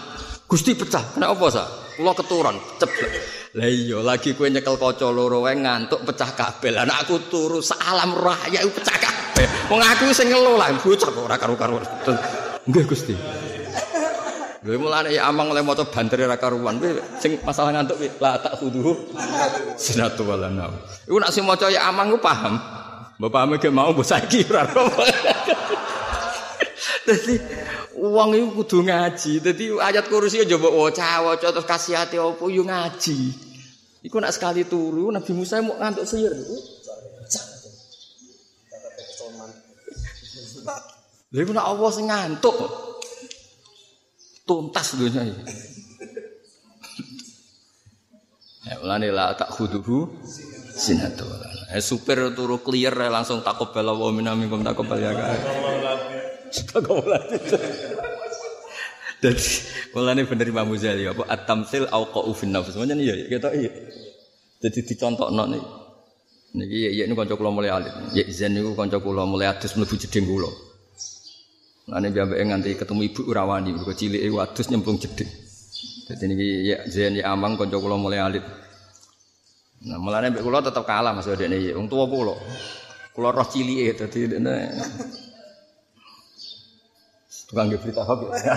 Gusti 0.46 0.74
pecah. 0.74 1.14
Kenapa 1.14 1.34
apa 1.38 1.46
sa? 1.50 1.64
Kula 1.94 2.12
keturun 2.12 2.56
ceblok. 2.78 3.12
Lah 3.56 3.70
iya 3.70 3.98
lagi 4.04 4.36
kue 4.36 4.52
nyekel 4.52 4.76
kaca 4.76 5.08
loro 5.08 5.46
wae 5.46 5.54
ngantuk 5.56 6.02
pecah 6.02 6.34
kabel. 6.34 6.76
Anak 6.82 7.06
aku 7.06 7.30
turu 7.30 7.62
salam 7.62 8.12
raya 8.18 8.60
pecah 8.66 8.98
kabel. 8.98 9.46
Wong 9.70 9.80
aku 9.80 10.10
sing 10.10 10.28
ngelo 10.28 10.58
lah 10.58 10.74
bocah 10.76 11.10
ora 11.14 11.38
karo-karo. 11.38 11.78
Nggih 12.66 12.84
Gusti. 12.84 13.14
Lha 14.66 14.74
mulane 14.82 15.14
ya 15.14 15.30
amang 15.30 15.54
oleh 15.54 15.62
maca 15.62 15.86
banter 15.86 16.26
ra 16.26 16.34
karuan 16.34 16.82
kuwi 16.82 16.98
sing 17.22 17.38
masalah 17.46 17.70
ngantuk 17.70 18.02
kuwi 18.02 18.10
la 18.18 18.42
tak 18.42 18.58
kudu 18.58 19.14
sinatu 19.78 20.26
walana. 20.26 20.66
Iku 21.06 21.22
nak 21.22 21.30
sing 21.30 21.46
maca 21.46 21.70
ya 21.70 21.86
amang 21.86 22.10
ku 22.10 22.18
paham. 22.18 22.58
Mbok 23.16 23.30
paham 23.32 23.56
ge 23.56 23.70
mau 23.72 23.92
mbok 23.92 24.06
saiki 24.06 24.44
ora 24.50 24.62
Dadi 27.06 27.34
wong 27.96 28.30
iku 28.36 28.48
kudu 28.60 28.78
ngaji. 28.84 29.32
Dadi 29.40 29.64
ayat 29.78 30.06
kursi 30.10 30.42
aja 30.42 30.56
mbok 30.60 30.74
waca-waca 30.74 31.48
terus 31.48 31.66
kasihati 31.66 32.16
opo 32.20 32.52
yo 32.52 32.66
ngaji. 32.66 33.18
Iku 34.04 34.20
nak 34.20 34.36
sekali 34.36 34.68
turu 34.68 35.10
Nabi 35.10 35.32
Musa 35.32 35.64
mau 35.64 35.78
ngantuk 35.80 36.04
sihir. 36.04 36.34
Lha 41.32 41.38
iku 41.42 41.52
nak 41.56 41.66
Allah 41.66 41.90
sing 41.90 42.06
ngantuk. 42.06 42.56
tuntas 44.46 44.94
dunia 44.94 45.26
ini. 45.26 45.42
Ya, 48.66 48.78
ulane 48.82 49.10
la 49.10 49.34
tak 49.34 49.50
khuduhu 49.50 50.06
sinatu. 50.76 51.24
Eh 51.72 51.80
supir 51.80 52.20
turu 52.36 52.60
clear 52.60 52.94
langsung 53.08 53.40
takut 53.40 53.72
bela 53.72 53.96
wa 53.96 54.12
minami 54.12 54.46
kum 54.46 54.60
takut 54.60 54.86
ya 55.00 55.10
kan. 55.16 55.34
Takut 56.52 57.02
Jadi 59.16 59.48
mulane 59.96 60.28
bener 60.28 60.46
Imam 60.52 60.68
Ghazali 60.68 61.08
apa 61.08 61.24
at-tamtsil 61.24 61.88
au 61.88 62.04
qa'u 62.12 62.36
fin 62.36 62.52
nafs. 62.52 62.76
Semuanya 62.76 62.92
nih 62.92 63.04
ya 63.08 63.14
kita 63.32 63.48
iya. 63.56 63.72
Jadi 64.60 64.84
dicontohno 64.84 65.44
nih. 65.48 65.62
Niki 66.56 67.00
ya 67.00 67.04
ini 67.08 67.16
kanca 67.16 67.32
kula 67.32 67.48
mulai 67.48 67.72
alit. 67.72 67.92
Ya 68.12 68.22
izin 68.28 68.52
niku 68.52 68.76
kanca 68.76 69.00
kula 69.00 69.24
mulai 69.24 69.48
adus 69.48 69.72
mlebu 69.72 69.96
jeding 69.96 70.28
kula. 70.28 70.52
Lane 71.88 72.12
biambake 72.12 72.44
nganti 72.44 72.70
ketemu 72.76 73.00
ibu 73.08 73.20
Urawani, 73.30 73.70
mergo 73.72 73.92
cilike 73.96 74.28
wadus 74.28 74.68
nyemplung 74.68 75.00
jeding. 75.00 75.30
Dadi 76.06 76.24
niki 76.28 76.46
ya 76.68 76.76
Zen 76.84 77.16
ya 77.16 77.32
Amang 77.32 77.56
kanca 77.56 77.80
mulai 77.80 78.20
alit. 78.20 78.44
Nah, 79.84 80.00
mulane 80.00 80.32
mbek 80.32 80.40
kula 80.40 80.64
tetep 80.64 80.88
kalah 80.88 81.12
Mas 81.12 81.28
ya. 81.28 81.36
Wong 81.76 81.86
tuwa 81.92 82.08
kula. 82.08 82.34
Kula 83.12 83.28
roh 83.28 83.44
cilike 83.44 83.92
dadi 83.92 84.32
dene. 84.32 84.72
Tukang 87.46 87.68
nggih 87.68 87.78
berita 87.78 88.02
ya. 88.40 88.54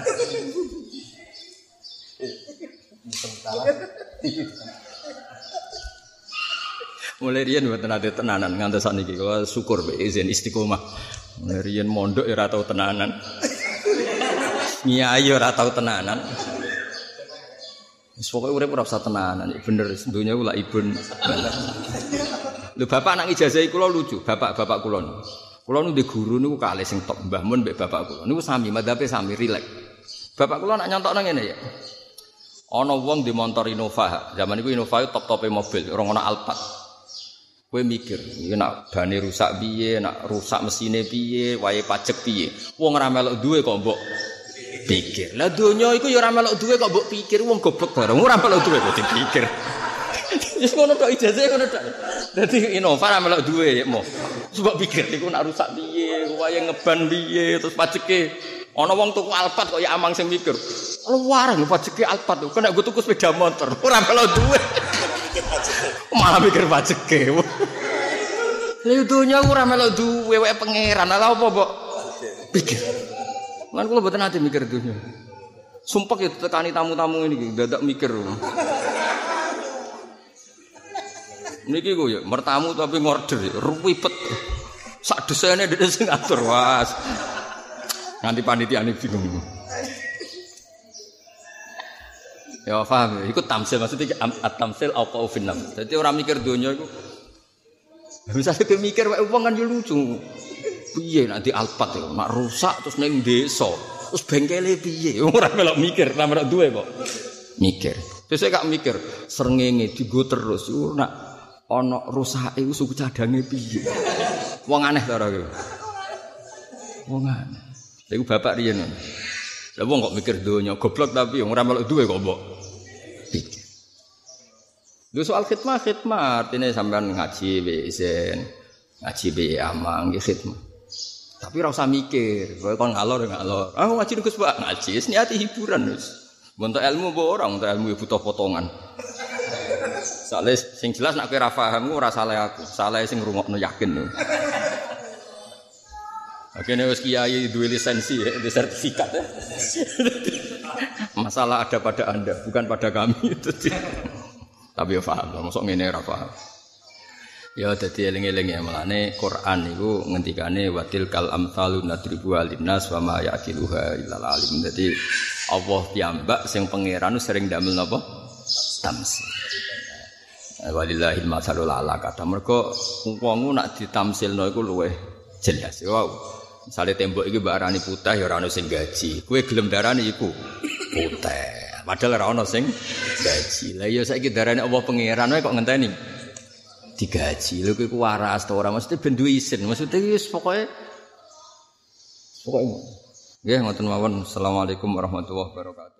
Mulai 7.19 7.43
riyen 7.43 7.67
mboten 7.67 7.91
ate 7.91 8.15
tenanan 8.15 8.55
ngantos 8.55 8.87
sakniki 8.87 9.19
kula 9.19 9.43
syukur 9.43 9.83
mbek 9.83 9.99
izin 9.99 10.31
istiqomah. 10.31 10.79
Riyen 11.39 11.91
mondok 11.91 12.25
ya 12.25 12.33
ora 12.39 12.47
tau 12.47 12.63
tenanan. 12.63 13.11
Nyai 14.87 15.27
ora 15.35 15.51
tau 15.51 15.69
tenanan. 15.75 16.23
Wis 18.19 18.27
pokoke 18.35 18.51
urip 18.51 18.75
ora 18.75 18.83
usah 18.83 18.99
tenanan, 18.99 19.55
bener 19.63 19.95
dunya 20.11 20.35
kula 20.35 20.51
ibun. 20.51 20.91
Lho 22.75 22.83
bapak 22.83 23.15
anak 23.15 23.31
ijazah 23.31 23.63
kula 23.71 23.87
lucu, 23.87 24.19
bapak-bapak 24.27 24.83
kula 24.83 24.99
niku. 24.99 25.23
Kula 25.63 25.87
nu 25.87 25.95
guru 25.95 26.35
niku 26.35 26.59
kalih 26.59 26.83
sing 26.83 27.07
top 27.07 27.15
Mbah 27.31 27.47
Mun 27.47 27.63
mbek 27.63 27.79
bapak 27.79 28.11
kula. 28.11 28.21
Niku 28.27 28.43
sami 28.43 28.75
madhape 28.75 29.07
sami 29.07 29.39
rilek. 29.39 29.63
Bapak 30.35 30.59
kula 30.59 30.75
nak 30.75 30.91
nyontokno 30.91 31.19
ngene 31.23 31.43
ya. 31.47 31.55
Ana 32.75 32.99
wong 32.99 33.23
di 33.23 33.31
motor 33.31 33.71
Innova. 33.71 34.35
Zaman 34.35 34.59
iku 34.59 34.67
Innova 34.67 34.99
top-tope 35.07 35.47
mobil, 35.47 35.87
ora 35.87 36.03
ana 36.03 36.27
Alphard. 36.27 36.59
Kowe 37.71 37.85
mikir, 37.87 38.19
iki 38.19 38.57
nak 38.59 38.91
bane 38.91 39.15
rusak 39.23 39.63
piye, 39.63 40.03
nak 40.03 40.27
rusak 40.27 40.59
mesine 40.67 41.07
piye, 41.07 41.55
wae 41.55 41.87
pajak 41.87 42.19
piye. 42.27 42.51
Wong 42.75 42.99
ora 42.99 43.07
melok 43.07 43.39
duwe 43.39 43.63
kok 43.63 43.79
mbok 43.79 43.99
pikir. 44.87 45.35
Lah 45.35 45.51
donya 45.51 45.91
iku 45.95 46.07
ya 46.07 46.21
ora 46.21 46.29
melok 46.31 46.55
duwe 46.59 46.75
kok 46.77 46.89
mbok 46.91 47.05
pikir, 47.11 47.39
wong 47.43 47.59
goblok 47.59 47.91
bareng 47.95 48.19
ora 48.19 48.37
melok 48.37 48.61
duwe 48.63 48.77
kok 48.79 48.95
dipikir. 48.95 49.43
Wis 50.61 50.71
ngono 50.75 50.93
tok 50.99 51.09
ijazah 51.15 51.43
ngono 51.49 51.65
tok. 51.67 51.83
Dadi 52.35 52.77
Innova 52.77 53.09
ora 53.09 53.19
melok 53.19 53.41
duwe 53.47 53.81
ya 53.81 53.85
mo. 53.87 54.05
Sebab 54.53 54.77
pikir 54.81 55.09
iku 55.13 55.29
nak 55.29 55.45
rusak 55.45 55.73
piye, 55.77 56.29
wae 56.35 56.59
ngeban 56.59 57.09
piye, 57.09 57.61
terus 57.61 57.75
pajeke 57.77 58.33
ana 58.73 58.95
wong 58.95 59.11
tuku 59.11 59.29
Alphard 59.33 59.75
kok 59.75 59.81
ya 59.81 59.93
amang 59.93 60.13
sing 60.13 60.29
mikir. 60.29 60.53
Luar 61.09 61.53
pajeke 61.65 62.05
Alphard 62.05 62.49
kok 62.49 62.59
nek 62.61 62.71
gue 62.73 62.83
tuku 62.85 62.99
sepeda 63.01 63.33
motor, 63.33 63.73
ora 63.85 63.99
melok 64.05 64.27
duwe. 64.35 64.59
Malah 66.19 66.39
mikir 66.41 66.65
pajeke. 66.65 67.19
Lha 68.79 69.03
dunya 69.03 69.43
ora 69.43 69.67
melok 69.67 69.91
duwe 69.93 70.35
wae 70.39 70.55
pangeran. 70.55 71.11
Lah 71.11 71.35
apa, 71.35 71.45
Mbok? 71.51 71.69
Pikir. 72.55 72.79
Lan 73.73 73.85
kula 73.85 73.99
mboten 74.01 74.23
ate 74.25 74.41
mikir 74.41 74.65
dunya. 74.65 74.97
Sumpah 75.85 76.17
ya 76.21 76.29
tekani 76.29 76.69
tamu-tamu 76.73 77.25
ini 77.25 77.53
dadak 77.53 77.81
mikir. 77.81 78.09
Niki 81.69 81.93
kok 81.93 82.07
ya 82.09 82.19
mertamu 82.25 82.73
tapi 82.73 82.97
ngorder 82.97 83.41
ribet. 83.61 84.15
Sak 84.99 85.31
desene 85.31 85.69
dhewe 85.69 85.87
sing 85.87 86.09
ngatur, 86.09 86.43
Was. 86.43 86.91
Nganti 88.19 88.41
panitia 88.43 88.83
ini 88.83 88.91
bingung. 88.97 89.39
Ya 92.67 92.83
paham, 92.83 93.23
ya. 93.23 93.31
Tamsil 93.31 93.79
maksudnya 93.79 94.13
at-tamsil 94.19 94.91
apa 94.91 95.17
finam. 95.31 95.57
Jadi 95.73 95.93
orang 95.95 96.19
mikir 96.19 96.43
dunia 96.43 96.75
itu 96.75 96.85
Misalnya 98.29 98.77
mikir 98.77 99.09
wae 99.09 99.25
wong 99.25 99.41
kan 99.41 99.57
lucu. 99.57 100.21
Piye 100.89 101.29
nanti 101.29 101.53
alpat 101.53 101.97
ya, 101.97 102.07
nak 102.09 102.29
rusak 102.33 102.81
terus 102.85 102.97
neng 102.97 103.21
desa. 103.21 103.69
Terus 104.09 104.23
bengkele 104.25 104.73
piye? 104.81 105.21
Ora 105.25 105.53
melok 105.53 105.77
mikir, 105.77 106.17
ora 106.17 106.25
melok 106.25 106.47
duwe 106.49 106.73
kok. 106.73 106.87
Mikir. 107.61 107.95
Terus 108.25 108.39
saya 108.41 108.61
gak 108.61 108.69
mikir, 108.69 108.95
srengenge 109.29 109.93
digo 109.93 110.25
terus 110.25 110.69
iku 110.69 110.97
nak 110.97 111.11
ana 111.69 112.09
rusake 112.09 112.61
suku 112.73 112.97
cadange 112.97 113.45
piye. 113.45 113.85
Wong 114.65 114.81
aneh 114.81 115.03
to 115.05 115.13
ora 115.13 115.27
Wong 117.09 117.23
aneh. 117.25 117.61
Iku 118.09 118.25
bapak 118.25 118.57
riyen. 118.57 118.81
Lah 119.77 119.85
wong 119.85 119.99
kok 120.09 120.15
mikir 120.17 120.35
donya 120.41 120.77
goblok 120.77 121.13
tapi 121.13 121.45
ora 121.45 121.61
melok 121.61 121.85
duwe 121.85 122.09
kok 122.09 122.21
mbok. 122.21 122.39
pikir. 123.29 123.65
Soal 125.25 125.45
khidmah 125.45 125.77
khidmah 125.81 126.45
artinya 126.45 126.69
sampean 126.73 127.13
ngaji 127.13 127.61
besen, 127.61 128.45
ngaji 129.01 129.27
be 129.33 129.45
amang 129.57 130.13
khidmah. 130.17 130.68
Tapi 131.39 131.55
ora 131.63 131.71
usah 131.71 131.87
mikir, 131.87 132.59
kowe 132.59 132.75
kon 132.75 132.91
ngalor 132.91 133.23
ngalor. 133.23 133.71
Ah 133.79 133.87
ngaji 133.87 134.19
Gus 134.19 134.35
Pak, 134.35 134.59
ngaji 134.59 134.91
niati 135.07 135.39
hiburan 135.39 135.87
wis. 135.95 136.27
Untuk 136.59 136.83
ilmu 136.83 137.15
apa 137.15 137.21
orang, 137.23 137.51
ilmu 137.63 137.95
butuh 137.95 138.19
potongan. 138.19 138.67
Soalnya 140.03 140.59
sing 140.59 140.91
jelas 140.91 141.15
nak 141.15 141.31
kira 141.31 141.47
paham 141.55 141.95
ora 141.95 142.11
salah 142.11 142.51
aku, 142.51 142.67
salah 142.67 142.99
sing 143.07 143.23
ngrungokno 143.23 143.55
yakin. 143.55 144.11
Akhirnya 146.59 146.91
wis 146.91 146.99
kiai 146.99 147.47
dua 147.47 147.71
lisensi 147.71 148.19
ya, 148.19 148.35
di 148.35 148.51
sertifikat 148.51 149.09
ya. 149.15 149.23
Masalah 151.15 151.63
ada 151.63 151.79
pada 151.79 152.03
anda, 152.11 152.35
bukan 152.43 152.67
pada 152.67 152.91
kami. 152.91 153.31
Tapi 154.77 154.91
ya 154.95 155.01
paham, 155.03 155.47
masuk 155.47 155.63
ngene 155.63 155.87
ora 155.87 156.03
paham. 156.03 156.27
Ya 157.59 157.75
dadi 157.75 158.07
eling-eling 158.07 158.55
ya 158.55 158.63
Quran 159.19 159.57
niku 159.67 160.07
ngendikane 160.07 160.71
watil 160.71 161.11
kal 161.11 161.27
amsalu 161.27 161.83
nadribu 161.83 162.39
alinnas 162.39 162.87
wa 162.87 163.03
ma 163.03 163.15
yaqiluha 163.19 163.99
illal 163.99 164.23
alim. 164.31 164.63
Dadi 164.63 164.87
Allah 165.51 165.81
piyambak 165.91 166.47
sing 166.47 166.71
pangeran 166.71 167.19
sering 167.19 167.51
damel 167.51 167.75
napa? 167.75 167.99
Tamsil. 168.79 169.27
Walillahil 170.71 171.27
masalul 171.27 171.67
ala 171.67 171.99
kata 171.99 172.23
mergo 172.23 172.71
wong 173.19 173.51
nak 173.51 173.75
ditamsilno 173.75 174.47
iku 174.47 174.63
luweh 174.63 174.93
jelas. 175.43 175.83
Wow. 175.83 176.15
Misalnya 176.63 176.95
tembok 176.95 177.27
iki 177.27 177.43
mbak 177.43 177.59
Arani 177.59 177.83
putih 177.83 178.23
ya 178.23 178.31
ora 178.31 178.39
sing 178.47 178.71
gaji. 178.71 179.27
Kue 179.27 179.43
gelem 179.43 179.67
darani 179.67 180.07
iku 180.07 180.31
putih. 180.95 181.83
Padahal 181.83 182.23
ora 182.23 182.25
ono 182.31 182.47
sing 182.47 182.63
gaji. 183.19 183.75
Lah 183.75 183.91
ya 183.91 184.07
saiki 184.07 184.31
darani 184.31 184.63
Allah 184.63 184.79
pangeran 184.79 185.35
kok 185.43 185.51
ngenteni 185.51 186.18
digaji. 186.99 187.63
Lho 187.63 187.71
kuwi 187.79 187.87
waras 187.95 188.43
to 188.43 188.59
ora 188.59 188.75
mesti 188.75 188.99
ben 188.99 189.15
duwe 189.15 189.31
isin. 189.39 189.63
Maksudnya 189.63 190.03
wis 190.03 190.27
pokoke 190.27 190.67
pokoke. 192.43 192.75
Nggih 193.43 193.63
ngoten 193.63 193.87
mawon. 193.87 194.13
Assalamualaikum 194.27 194.91
warahmatullahi 194.91 195.55
wabarakatuh. 195.55 195.98